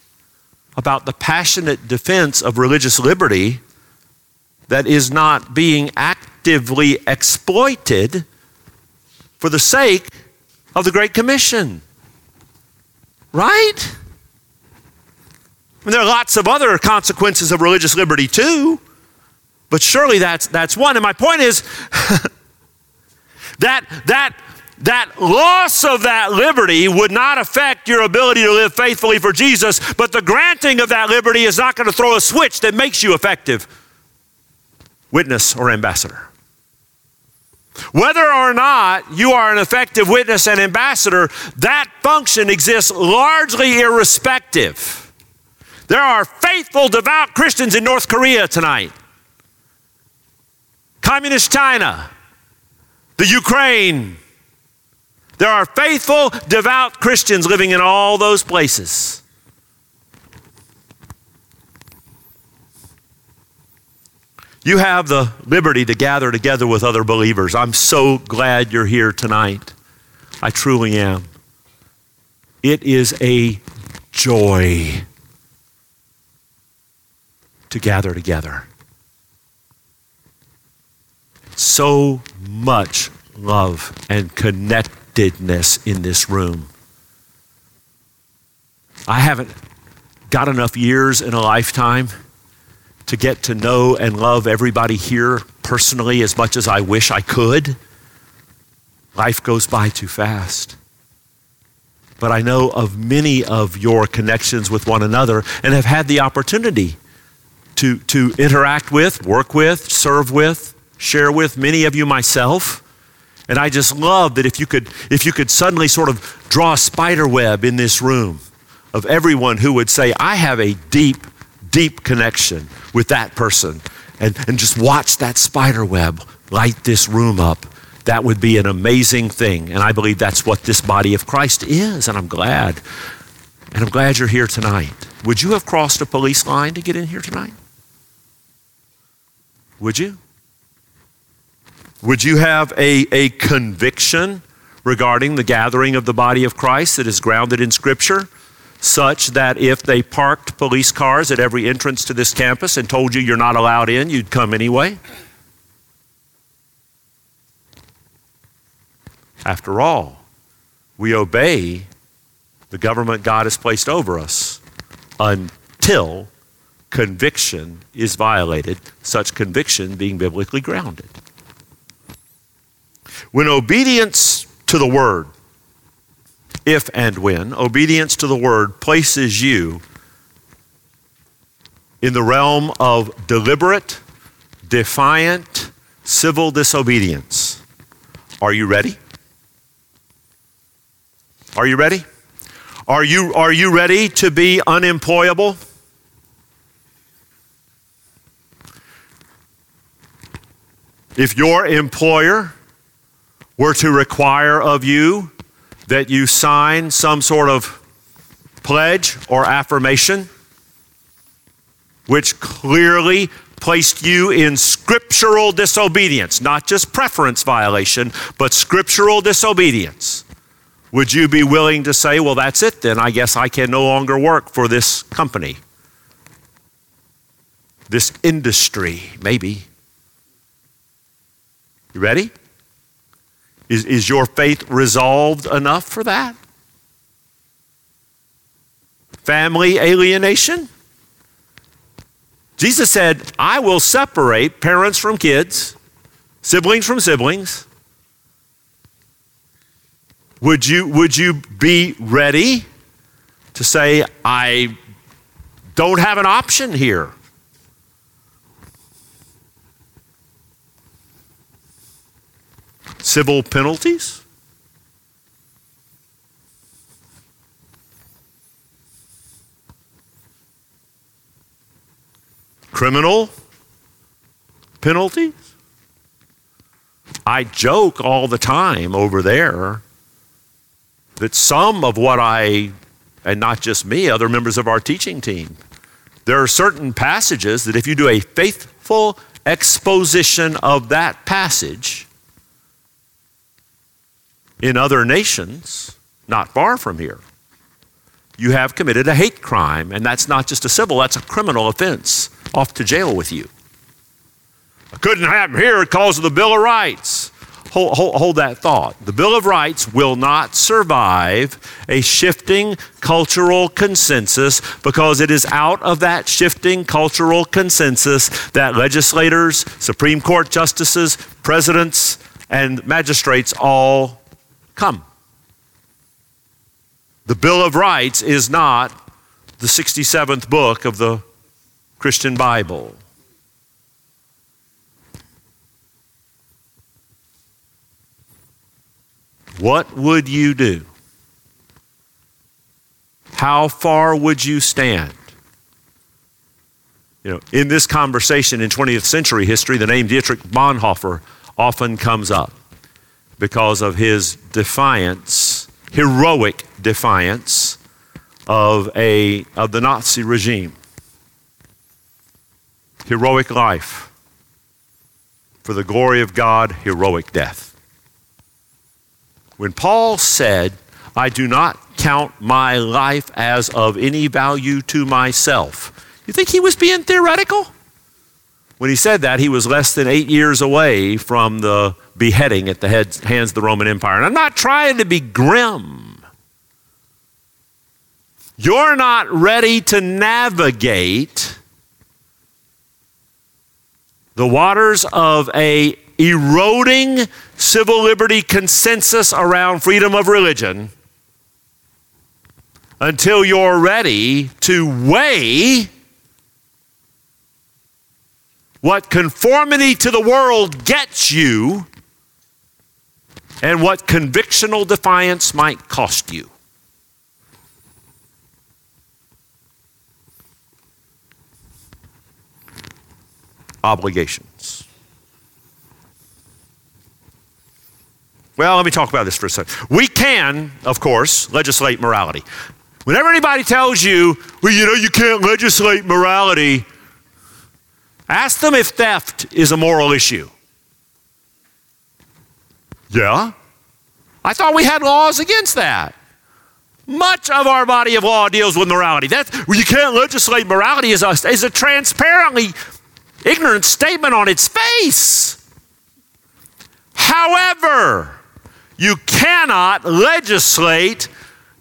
about 0.75 1.05
the 1.05 1.13
passionate 1.13 1.87
defense 1.87 2.41
of 2.41 2.57
religious 2.57 2.99
liberty 2.99 3.61
that 4.67 4.87
is 4.87 5.11
not 5.11 5.53
being 5.53 5.89
actively 5.95 6.97
exploited 7.07 8.25
for 9.37 9.49
the 9.49 9.59
sake 9.59 10.07
of 10.75 10.85
the 10.85 10.91
Great 10.91 11.13
Commission. 11.13 11.81
Right? 13.33 13.95
Mean, 15.85 15.93
there 15.93 16.01
are 16.01 16.05
lots 16.05 16.37
of 16.37 16.47
other 16.47 16.77
consequences 16.77 17.51
of 17.51 17.61
religious 17.61 17.95
liberty 17.95 18.27
too, 18.27 18.79
but 19.69 19.81
surely 19.81 20.19
that's, 20.19 20.47
that's 20.47 20.77
one. 20.77 20.95
And 20.95 21.03
my 21.03 21.13
point 21.13 21.41
is 21.41 21.61
that, 23.59 23.85
that 24.05 24.35
that 24.83 25.21
loss 25.21 25.83
of 25.83 26.03
that 26.03 26.31
liberty 26.31 26.87
would 26.87 27.11
not 27.11 27.37
affect 27.37 27.87
your 27.87 28.01
ability 28.01 28.41
to 28.41 28.51
live 28.51 28.73
faithfully 28.73 29.19
for 29.19 29.31
Jesus, 29.31 29.93
but 29.93 30.11
the 30.11 30.21
granting 30.21 30.79
of 30.79 30.89
that 30.89 31.09
liberty 31.09 31.43
is 31.43 31.57
not 31.57 31.75
going 31.75 31.85
to 31.85 31.93
throw 31.93 32.15
a 32.15 32.21
switch 32.21 32.61
that 32.61 32.73
makes 32.73 33.03
you 33.03 33.13
effective 33.13 33.67
witness 35.11 35.55
or 35.55 35.69
ambassador. 35.69 36.29
Whether 37.91 38.25
or 38.25 38.53
not 38.53 39.11
you 39.13 39.31
are 39.31 39.51
an 39.51 39.57
effective 39.57 40.09
witness 40.09 40.47
and 40.47 40.59
ambassador, 40.59 41.29
that 41.57 41.89
function 42.01 42.49
exists 42.49 42.91
largely 42.91 43.79
irrespective. 43.79 45.00
There 45.91 46.01
are 46.01 46.23
faithful, 46.23 46.87
devout 46.87 47.33
Christians 47.33 47.75
in 47.75 47.83
North 47.83 48.07
Korea 48.07 48.47
tonight, 48.47 48.93
Communist 51.01 51.51
China, 51.51 52.09
the 53.17 53.27
Ukraine, 53.27 54.15
there 55.37 55.49
are 55.49 55.65
faithful, 55.65 56.29
devout 56.47 57.01
Christians 57.01 57.45
living 57.45 57.71
in 57.71 57.81
all 57.81 58.17
those 58.17 58.41
places. 58.41 59.21
You 64.63 64.77
have 64.77 65.09
the 65.09 65.33
liberty 65.45 65.83
to 65.83 65.93
gather 65.93 66.31
together 66.31 66.67
with 66.67 66.85
other 66.85 67.03
believers. 67.03 67.53
I'm 67.53 67.73
so 67.73 68.17
glad 68.17 68.71
you're 68.71 68.85
here 68.85 69.11
tonight. 69.11 69.73
I 70.41 70.51
truly 70.51 70.97
am. 70.97 71.25
It 72.63 72.81
is 72.83 73.13
a 73.19 73.59
joy 74.13 75.03
to 77.71 77.79
gather 77.79 78.13
together. 78.13 78.65
So 81.55 82.21
much 82.47 83.09
love 83.35 83.93
and 84.09 84.33
connectedness 84.35 85.85
in 85.85 86.01
this 86.01 86.29
room. 86.29 86.67
I 89.07 89.19
haven't 89.19 89.53
got 90.29 90.47
enough 90.47 90.77
years 90.77 91.21
in 91.21 91.33
a 91.33 91.41
lifetime 91.41 92.09
to 93.07 93.17
get 93.17 93.43
to 93.43 93.55
know 93.55 93.95
and 93.95 94.17
love 94.17 94.47
everybody 94.47 94.95
here 94.95 95.41
personally 95.63 96.21
as 96.21 96.37
much 96.37 96.55
as 96.55 96.67
I 96.67 96.81
wish 96.81 97.09
I 97.11 97.21
could. 97.21 97.75
Life 99.15 99.43
goes 99.43 99.67
by 99.67 99.89
too 99.89 100.07
fast. 100.07 100.77
But 102.19 102.31
I 102.31 102.41
know 102.41 102.69
of 102.69 102.97
many 102.97 103.43
of 103.43 103.77
your 103.77 104.07
connections 104.07 104.69
with 104.69 104.87
one 104.87 105.01
another 105.01 105.43
and 105.63 105.73
have 105.73 105.85
had 105.85 106.07
the 106.07 106.19
opportunity 106.19 106.95
to, 107.81 107.97
to 107.97 108.31
interact 108.37 108.91
with, 108.91 109.25
work 109.25 109.55
with, 109.55 109.91
serve 109.91 110.31
with, 110.31 110.75
share 110.97 111.31
with 111.31 111.57
many 111.57 111.85
of 111.85 111.95
you 111.95 112.05
myself. 112.05 112.83
And 113.49 113.57
I 113.57 113.69
just 113.69 113.97
love 113.97 114.35
that 114.35 114.45
if 114.45 114.59
you 114.59 114.67
could, 114.67 114.87
if 115.09 115.25
you 115.25 115.31
could 115.31 115.49
suddenly 115.49 115.87
sort 115.87 116.07
of 116.07 116.45
draw 116.47 116.73
a 116.73 116.77
spider 116.77 117.27
web 117.27 117.65
in 117.65 117.77
this 117.77 117.99
room 117.99 118.39
of 118.93 119.07
everyone 119.07 119.57
who 119.57 119.73
would 119.73 119.89
say, 119.89 120.13
I 120.19 120.35
have 120.35 120.59
a 120.59 120.75
deep, 120.91 121.17
deep 121.71 122.03
connection 122.03 122.67
with 122.93 123.07
that 123.07 123.35
person, 123.35 123.81
and, 124.19 124.37
and 124.47 124.59
just 124.59 124.79
watch 124.79 125.17
that 125.17 125.39
spider 125.39 125.83
web 125.83 126.21
light 126.51 126.83
this 126.83 127.09
room 127.09 127.39
up. 127.39 127.65
That 128.05 128.23
would 128.23 128.39
be 128.39 128.57
an 128.57 128.67
amazing 128.67 129.29
thing. 129.29 129.71
And 129.71 129.79
I 129.79 129.91
believe 129.91 130.19
that's 130.19 130.45
what 130.45 130.63
this 130.63 130.81
body 130.81 131.15
of 131.15 131.25
Christ 131.25 131.63
is. 131.63 132.07
And 132.07 132.15
I'm 132.17 132.27
glad. 132.27 132.79
And 133.73 133.83
I'm 133.83 133.89
glad 133.89 134.19
you're 134.19 134.27
here 134.27 134.47
tonight. 134.47 134.93
Would 135.23 135.41
you 135.41 135.51
have 135.51 135.65
crossed 135.65 136.01
a 136.01 136.05
police 136.05 136.45
line 136.45 136.73
to 136.75 136.81
get 136.81 136.95
in 136.95 137.07
here 137.07 137.21
tonight? 137.21 137.53
Would 139.81 139.97
you? 139.97 140.19
Would 142.03 142.23
you 142.23 142.37
have 142.37 142.71
a, 142.77 143.07
a 143.11 143.29
conviction 143.29 144.43
regarding 144.83 145.35
the 145.35 145.43
gathering 145.43 145.95
of 145.95 146.05
the 146.05 146.13
body 146.13 146.43
of 146.43 146.55
Christ 146.55 146.97
that 146.97 147.07
is 147.07 147.19
grounded 147.19 147.59
in 147.59 147.71
Scripture, 147.71 148.29
such 148.79 149.29
that 149.29 149.57
if 149.57 149.81
they 149.81 150.03
parked 150.03 150.57
police 150.57 150.91
cars 150.91 151.31
at 151.31 151.39
every 151.39 151.67
entrance 151.67 152.05
to 152.05 152.13
this 152.13 152.31
campus 152.33 152.77
and 152.77 152.87
told 152.87 153.15
you 153.15 153.21
you're 153.21 153.37
not 153.37 153.55
allowed 153.55 153.89
in, 153.89 154.09
you'd 154.09 154.29
come 154.29 154.53
anyway? 154.53 154.99
After 159.43 159.81
all, 159.81 160.23
we 160.97 161.15
obey 161.15 161.87
the 162.69 162.77
government 162.77 163.23
God 163.23 163.47
has 163.47 163.57
placed 163.57 163.89
over 163.89 164.19
us 164.19 164.61
until 165.19 166.27
conviction 166.91 167.79
is 167.95 168.15
violated, 168.15 168.77
such 169.01 169.33
conviction 169.33 169.95
being 169.95 170.17
biblically 170.17 170.61
grounded. 170.61 171.09
When 173.31 173.47
obedience 173.47 174.45
to 174.67 174.77
the 174.77 174.87
word, 174.87 175.27
if 176.65 176.89
and 176.93 177.17
when 177.17 177.53
obedience 177.53 178.15
to 178.17 178.27
the 178.27 178.35
word 178.35 178.79
places 178.81 179.41
you 179.41 179.81
in 182.01 182.13
the 182.13 182.21
realm 182.21 182.71
of 182.79 183.25
deliberate, 183.25 183.99
defiant, 184.67 185.71
civil 186.03 186.51
disobedience, 186.51 187.63
are 188.41 188.53
you 188.53 188.67
ready? 188.67 188.97
Are 191.55 191.65
you 191.65 191.77
ready? 191.77 192.03
Are 192.87 193.03
you, 193.03 193.33
are 193.33 193.53
you 193.53 193.73
ready 193.73 194.09
to 194.09 194.29
be 194.29 194.61
unemployable? 194.67 195.55
If 201.17 201.37
your 201.37 201.67
employer 201.67 202.53
were 203.57 203.73
to 203.75 203.91
require 203.91 204.61
of 204.61 204.83
you 204.83 205.31
that 205.87 206.09
you 206.09 206.25
sign 206.25 206.89
some 206.89 207.21
sort 207.21 207.49
of 207.49 207.77
pledge 208.63 209.17
or 209.27 209.45
affirmation, 209.45 210.29
which 212.07 212.39
clearly 212.39 213.29
placed 213.59 214.05
you 214.05 214.31
in 214.31 214.55
scriptural 214.55 215.51
disobedience, 215.51 216.41
not 216.41 216.65
just 216.65 216.93
preference 216.93 217.43
violation, 217.43 218.11
but 218.37 218.53
scriptural 218.53 219.21
disobedience, 219.21 220.23
would 220.91 221.13
you 221.13 221.27
be 221.27 221.43
willing 221.43 221.83
to 221.83 221.93
say, 221.93 222.19
well, 222.19 222.35
that's 222.35 222.63
it 222.63 222.81
then? 222.81 222.97
I 222.97 223.11
guess 223.11 223.35
I 223.35 223.49
can 223.49 223.69
no 223.69 223.83
longer 223.83 224.17
work 224.17 224.49
for 224.49 224.67
this 224.67 225.03
company, 225.03 225.57
this 227.89 228.13
industry, 228.23 229.11
maybe? 229.21 229.65
You 231.93 231.99
ready? 231.99 232.31
Is, 233.69 233.85
is 233.85 234.09
your 234.09 234.25
faith 234.25 234.69
resolved 234.69 235.45
enough 235.45 235.85
for 235.85 236.03
that? 236.03 236.35
Family 239.23 239.77
alienation? 239.77 240.67
Jesus 242.57 242.91
said, 242.91 243.31
I 243.39 243.59
will 243.59 243.79
separate 243.79 244.61
parents 244.61 244.97
from 244.97 245.17
kids, 245.17 245.75
siblings 246.41 246.85
from 246.85 246.99
siblings. 246.99 247.65
Would 250.41 250.67
you, 250.67 250.87
would 250.87 251.15
you 251.15 251.41
be 251.59 251.95
ready 251.99 252.65
to 253.53 253.63
say, 253.63 254.03
I 254.25 254.77
don't 255.75 255.99
have 255.99 256.17
an 256.17 256.25
option 256.25 256.73
here? 256.73 257.13
Civil 263.05 263.43
penalties? 263.43 264.23
Criminal 272.71 273.29
penalties? 274.81 275.33
I 277.25 277.43
joke 277.43 278.01
all 278.01 278.27
the 278.27 278.37
time 278.37 278.95
over 278.95 279.21
there 279.21 279.81
that 281.15 281.35
some 281.35 281.83
of 281.83 281.97
what 281.97 282.19
I, 282.19 282.71
and 283.23 283.39
not 283.39 283.61
just 283.61 283.85
me, 283.85 284.09
other 284.09 284.27
members 284.27 284.57
of 284.57 284.67
our 284.67 284.79
teaching 284.79 285.21
team, 285.21 285.57
there 286.25 286.41
are 286.41 286.47
certain 286.47 286.93
passages 286.93 287.65
that 287.65 287.75
if 287.75 287.85
you 287.85 287.93
do 287.93 288.07
a 288.07 288.19
faithful 288.19 289.19
exposition 289.45 290.55
of 290.57 290.89
that 290.89 291.25
passage, 291.25 292.07
in 294.61 294.77
other 294.77 295.05
nations 295.05 295.97
not 296.27 296.49
far 296.49 296.77
from 296.77 296.99
here, 296.99 297.19
you 298.37 298.51
have 298.51 298.75
committed 298.75 299.07
a 299.07 299.15
hate 299.15 299.41
crime. 299.41 299.91
And 299.91 300.05
that's 300.05 300.27
not 300.27 300.47
just 300.47 300.65
a 300.65 300.69
civil, 300.69 300.99
that's 300.99 301.15
a 301.15 301.21
criminal 301.21 301.67
offense. 301.67 302.29
Off 302.53 302.73
to 302.75 302.83
jail 302.83 303.15
with 303.15 303.31
you. 303.31 303.47
It 304.93 305.01
couldn't 305.01 305.25
happen 305.25 305.57
here 305.57 305.79
because 305.79 306.17
of 306.17 306.23
the 306.23 306.31
Bill 306.31 306.55
of 306.55 306.61
Rights. 306.61 307.31
Hold, 307.71 307.93
hold, 307.93 308.15
hold, 308.15 308.35
that 308.35 308.57
thought. 308.57 308.97
The 309.05 309.13
Bill 309.13 309.37
of 309.37 309.45
Rights 309.45 309.93
will 309.93 310.17
not 310.17 310.55
survive 310.55 311.57
a 311.87 312.01
shifting 312.01 312.75
cultural 312.99 313.69
consensus 313.69 314.61
because 314.81 315.21
it 315.21 315.31
is 315.31 315.45
out 315.45 315.81
of 315.81 316.01
that 316.01 316.27
shifting 316.27 316.83
cultural 316.83 317.45
consensus 317.45 318.49
that 318.51 318.75
legislators, 318.75 319.59
Supreme 319.81 320.19
Court 320.19 320.49
justices, 320.49 321.15
presidents, 321.43 322.17
and 322.49 322.85
magistrates 322.85 323.53
all 323.57 324.20
come. 324.81 325.05
The 327.27 327.35
Bill 327.35 327.63
of 327.63 327.75
Rights 327.75 328.23
is 328.23 328.49
not 328.49 328.91
the 329.59 329.67
67th 329.67 330.49
book 330.49 330.85
of 330.85 330.97
the 330.97 331.21
Christian 331.99 332.33
Bible. 332.33 332.95
What 339.59 339.95
would 339.95 340.27
you 340.27 340.55
do? 340.55 340.83
How 343.33 343.67
far 343.67 344.15
would 344.15 344.43
you 344.43 344.59
stand? 344.59 345.13
You 347.23 347.33
know, 347.33 347.39
in 347.51 347.67
this 347.67 347.85
conversation 347.85 348.61
in 348.61 348.71
20th 348.71 349.03
century 349.03 349.45
history, 349.45 349.77
the 349.77 349.85
name 349.85 350.07
Dietrich 350.07 350.39
Bonhoeffer 350.39 351.21
often 351.55 351.97
comes 351.97 352.31
up 352.31 352.51
because 353.41 353.81
of 353.81 353.95
his 353.95 354.35
defiance, 354.53 355.67
heroic 355.91 356.63
defiance 356.79 357.79
of, 358.47 358.87
a, 358.95 359.43
of 359.55 359.71
the 359.71 359.81
Nazi 359.81 360.21
regime. 360.21 360.73
Heroic 363.07 363.49
life. 363.49 364.11
For 365.63 365.73
the 365.73 365.83
glory 365.83 366.21
of 366.21 366.35
God, 366.35 366.71
heroic 366.83 367.31
death. 367.31 367.75
When 369.57 369.73
Paul 369.73 370.19
said, 370.19 370.73
I 371.15 371.29
do 371.29 371.47
not 371.47 371.97
count 371.97 372.39
my 372.39 372.77
life 372.77 373.31
as 373.33 373.69
of 373.69 373.97
any 373.97 374.27
value 374.27 374.83
to 374.83 375.03
myself, 375.03 376.21
you 376.27 376.33
think 376.33 376.49
he 376.49 376.59
was 376.59 376.75
being 376.75 377.03
theoretical? 377.03 377.65
When 378.81 378.89
he 378.89 378.95
said 378.95 379.21
that, 379.21 379.39
he 379.39 379.47
was 379.47 379.67
less 379.67 379.93
than 379.93 380.07
eight 380.07 380.27
years 380.27 380.59
away 380.59 381.15
from 381.15 381.59
the 381.59 381.95
beheading 382.17 382.67
at 382.67 382.81
the 382.81 382.89
head, 382.89 383.13
hands 383.17 383.51
of 383.51 383.53
the 383.53 383.61
Roman 383.61 383.85
Empire. 383.85 384.15
And 384.15 384.25
I'm 384.25 384.33
not 384.33 384.55
trying 384.55 384.97
to 384.97 385.05
be 385.05 385.19
grim. 385.19 386.25
You're 388.57 388.95
not 388.95 389.29
ready 389.29 389.81
to 389.81 390.01
navigate 390.01 391.59
the 394.33 394.47
waters 394.47 395.05
of 395.13 395.47
a 395.53 395.95
eroding 396.17 397.27
civil 397.57 398.01
liberty 398.01 398.41
consensus 398.41 399.31
around 399.31 399.83
freedom 399.83 400.15
of 400.15 400.27
religion 400.27 400.89
until 402.99 403.45
you're 403.45 403.77
ready 403.77 404.49
to 404.61 405.07
weigh 405.07 405.87
what 408.81 409.09
conformity 409.09 409.95
to 409.95 410.11
the 410.11 410.21
world 410.21 410.83
gets 410.85 411.31
you 411.31 411.85
and 413.61 413.81
what 413.81 414.07
convictional 414.07 414.87
defiance 414.87 415.53
might 415.53 415.87
cost 415.87 416.33
you. 416.33 416.49
Obligations. 423.83 424.87
Well, 428.57 428.75
let 428.75 428.85
me 428.85 428.91
talk 428.91 429.09
about 429.09 429.23
this 429.23 429.37
for 429.37 429.47
a 429.47 429.49
second. 429.49 429.73
We 429.89 430.07
can, 430.07 430.71
of 430.85 430.99
course, 430.99 431.51
legislate 431.51 431.99
morality. 431.99 432.43
Whenever 433.05 433.29
anybody 433.29 433.63
tells 433.63 434.03
you, 434.03 434.37
well, 434.61 434.71
you 434.71 434.85
know, 434.85 434.93
you 434.93 435.09
can't 435.09 435.41
legislate 435.41 436.05
morality, 436.05 436.85
ask 438.31 438.61
them 438.61 438.73
if 438.73 438.87
theft 438.87 439.53
is 439.53 439.71
a 439.71 439.77
moral 439.77 440.11
issue. 440.11 440.49
Yeah? 443.09 443.51
I 444.43 444.53
thought 444.53 444.73
we 444.73 444.85
had 444.85 445.01
laws 445.01 445.39
against 445.39 445.75
that. 445.75 446.15
Much 447.05 447.49
of 447.49 447.67
our 447.67 447.85
body 447.85 448.15
of 448.15 448.23
law 448.23 448.47
deals 448.47 448.77
with 448.77 448.87
morality. 448.87 449.27
That's, 449.27 449.51
well, 449.67 449.77
you 449.77 449.83
can't 449.83 450.15
legislate 450.15 450.65
morality 450.65 451.11
is 451.11 451.23
a, 451.23 451.29
is 451.29 451.63
a 451.63 451.69
transparently 451.69 452.67
ignorant 453.45 453.83
statement 453.83 454.33
on 454.33 454.47
its 454.47 454.67
face. 454.67 455.57
However, 457.13 458.39
you 458.97 459.17
cannot 459.25 460.05
legislate 460.05 461.27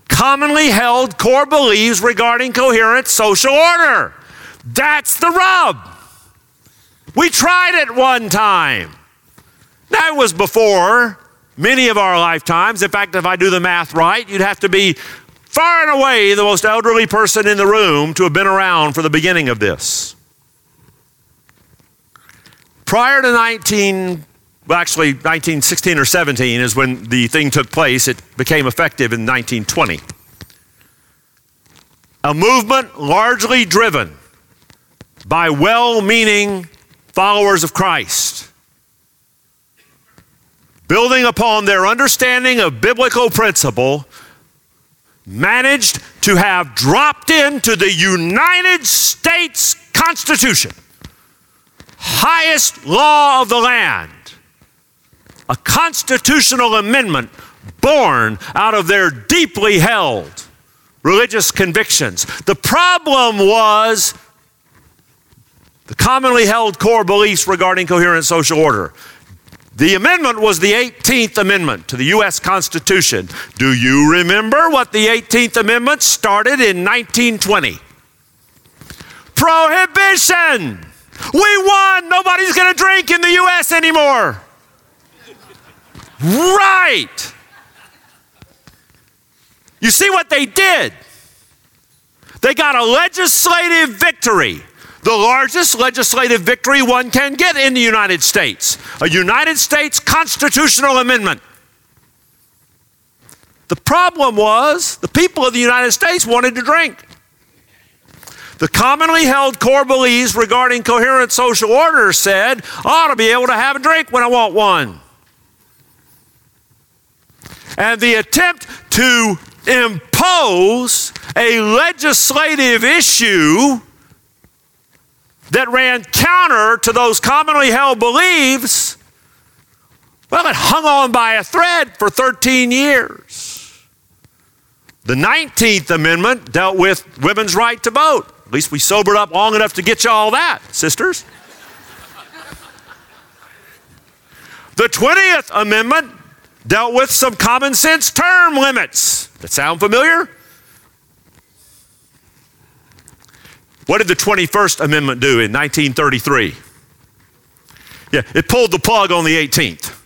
commonly 0.08 0.68
held 0.68 1.16
core 1.16 1.46
beliefs 1.46 2.00
regarding 2.00 2.52
coherent 2.52 3.06
social 3.06 3.52
order. 3.52 4.14
That's 4.64 5.18
the 5.18 5.30
rub. 5.30 5.76
We 7.20 7.28
tried 7.28 7.82
it 7.82 7.94
one 7.94 8.30
time. 8.30 8.92
That 9.90 10.12
was 10.16 10.32
before 10.32 11.18
many 11.54 11.88
of 11.88 11.98
our 11.98 12.18
lifetimes. 12.18 12.82
In 12.82 12.90
fact, 12.90 13.14
if 13.14 13.26
I 13.26 13.36
do 13.36 13.50
the 13.50 13.60
math 13.60 13.92
right, 13.92 14.26
you'd 14.26 14.40
have 14.40 14.60
to 14.60 14.70
be 14.70 14.94
far 14.94 15.82
and 15.82 16.00
away 16.00 16.32
the 16.32 16.42
most 16.42 16.64
elderly 16.64 17.06
person 17.06 17.46
in 17.46 17.58
the 17.58 17.66
room 17.66 18.14
to 18.14 18.22
have 18.22 18.32
been 18.32 18.46
around 18.46 18.94
for 18.94 19.02
the 19.02 19.10
beginning 19.10 19.50
of 19.50 19.58
this. 19.58 20.16
Prior 22.86 23.20
to 23.20 23.30
19 23.30 24.24
well, 24.66 24.78
actually, 24.78 25.08
1916 25.08 25.98
or 25.98 26.06
17 26.06 26.58
is 26.58 26.74
when 26.74 27.04
the 27.10 27.26
thing 27.26 27.50
took 27.50 27.70
place. 27.70 28.08
It 28.08 28.22
became 28.38 28.66
effective 28.66 29.12
in 29.12 29.26
1920. 29.26 30.00
A 32.24 32.32
movement 32.32 32.98
largely 32.98 33.66
driven 33.66 34.16
by 35.26 35.50
well 35.50 36.00
meaning 36.00 36.66
followers 37.12 37.64
of 37.64 37.72
Christ, 37.72 38.50
building 40.88 41.24
upon 41.24 41.64
their 41.64 41.86
understanding 41.86 42.60
of 42.60 42.80
biblical 42.80 43.30
principle, 43.30 44.06
managed 45.26 46.00
to 46.22 46.36
have 46.36 46.74
dropped 46.74 47.30
into 47.30 47.76
the 47.76 47.92
United 47.92 48.86
States 48.86 49.74
Constitution, 49.92 50.72
highest 51.96 52.86
law 52.86 53.42
of 53.42 53.48
the 53.48 53.58
land 53.58 54.10
a 55.50 55.56
constitutional 55.56 56.76
amendment 56.76 57.28
born 57.80 58.38
out 58.54 58.72
of 58.72 58.86
their 58.86 59.10
deeply 59.10 59.80
held 59.80 60.46
religious 61.02 61.50
convictions. 61.50 62.24
The 62.42 62.54
problem 62.54 63.38
was 63.38 64.14
the 65.90 65.96
commonly 65.96 66.46
held 66.46 66.78
core 66.78 67.02
beliefs 67.02 67.48
regarding 67.48 67.84
coherent 67.84 68.24
social 68.24 68.60
order. 68.60 68.92
The 69.74 69.96
amendment 69.96 70.40
was 70.40 70.60
the 70.60 70.70
18th 70.70 71.36
Amendment 71.36 71.88
to 71.88 71.96
the 71.96 72.04
U.S. 72.04 72.38
Constitution. 72.38 73.28
Do 73.58 73.74
you 73.74 74.12
remember 74.12 74.70
what 74.70 74.92
the 74.92 75.08
18th 75.08 75.56
Amendment 75.56 76.02
started 76.02 76.60
in 76.60 76.84
1920? 76.84 77.80
Prohibition! 79.34 80.86
We 81.34 81.62
won! 81.66 82.08
Nobody's 82.08 82.54
going 82.54 82.72
to 82.72 82.78
drink 82.78 83.10
in 83.10 83.20
the 83.20 83.32
U.S. 83.32 83.72
anymore. 83.72 84.40
Right. 86.22 87.34
You 89.80 89.90
see 89.90 90.08
what 90.10 90.30
they 90.30 90.46
did? 90.46 90.92
They 92.42 92.54
got 92.54 92.76
a 92.76 92.84
legislative 92.84 93.96
victory, 93.96 94.62
the 95.02 95.12
largest 95.12 95.78
legislative 95.78 96.42
victory 96.42 96.82
one 96.82 97.10
can 97.10 97.34
get 97.34 97.56
in 97.56 97.74
the 97.74 97.80
United 97.80 98.22
States, 98.22 98.78
a 99.00 99.08
United 99.08 99.58
States 99.58 99.98
constitutional 99.98 100.98
amendment. 100.98 101.40
The 103.68 103.76
problem 103.76 104.36
was 104.36 104.96
the 104.96 105.08
people 105.08 105.46
of 105.46 105.52
the 105.52 105.60
United 105.60 105.92
States 105.92 106.26
wanted 106.26 106.54
to 106.56 106.62
drink. 106.62 107.06
The 108.58 108.68
commonly 108.68 109.24
held 109.24 109.58
core 109.58 109.86
beliefs 109.86 110.34
regarding 110.34 110.82
coherent 110.82 111.32
social 111.32 111.70
order 111.70 112.12
said, 112.12 112.62
I 112.84 113.04
ought 113.04 113.08
to 113.08 113.16
be 113.16 113.30
able 113.30 113.46
to 113.46 113.54
have 113.54 113.76
a 113.76 113.78
drink 113.78 114.12
when 114.12 114.22
I 114.22 114.26
want 114.26 114.52
one. 114.52 115.00
And 117.78 117.98
the 118.00 118.14
attempt 118.14 118.66
to 118.90 119.38
impose 119.66 121.14
a 121.36 121.60
legislative 121.60 122.84
issue 122.84 123.80
that 125.50 125.68
ran 125.68 126.04
counter 126.04 126.78
to 126.78 126.92
those 126.92 127.20
commonly 127.20 127.70
held 127.70 127.98
beliefs, 127.98 128.96
well, 130.30 130.46
it 130.46 130.54
hung 130.54 130.84
on 130.84 131.12
by 131.12 131.34
a 131.34 131.44
thread 131.44 131.96
for 131.96 132.08
13 132.08 132.70
years. 132.70 133.84
The 135.04 135.14
19th 135.14 135.90
Amendment 135.90 136.52
dealt 136.52 136.76
with 136.76 137.18
women's 137.20 137.56
right 137.56 137.82
to 137.82 137.90
vote. 137.90 138.32
At 138.46 138.52
least 138.52 138.70
we 138.70 138.78
sobered 138.78 139.16
up 139.16 139.32
long 139.32 139.54
enough 139.54 139.72
to 139.74 139.82
get 139.82 140.04
you 140.04 140.10
all 140.10 140.30
that, 140.30 140.60
sisters. 140.70 141.24
The 144.76 144.84
20th 144.84 145.50
Amendment 145.52 146.12
dealt 146.66 146.94
with 146.94 147.10
some 147.10 147.34
common 147.34 147.74
sense 147.74 148.10
term 148.10 148.54
limits. 148.54 149.26
That 149.38 149.50
sound 149.50 149.80
familiar? 149.80 150.30
What 153.90 153.98
did 153.98 154.06
the 154.06 154.14
21st 154.14 154.84
Amendment 154.84 155.20
do 155.20 155.40
in 155.40 155.52
1933? 155.52 156.54
Yeah, 158.12 158.22
it 158.36 158.48
pulled 158.48 158.70
the 158.70 158.78
plug 158.78 159.10
on 159.10 159.24
the 159.24 159.34
18th. 159.34 160.00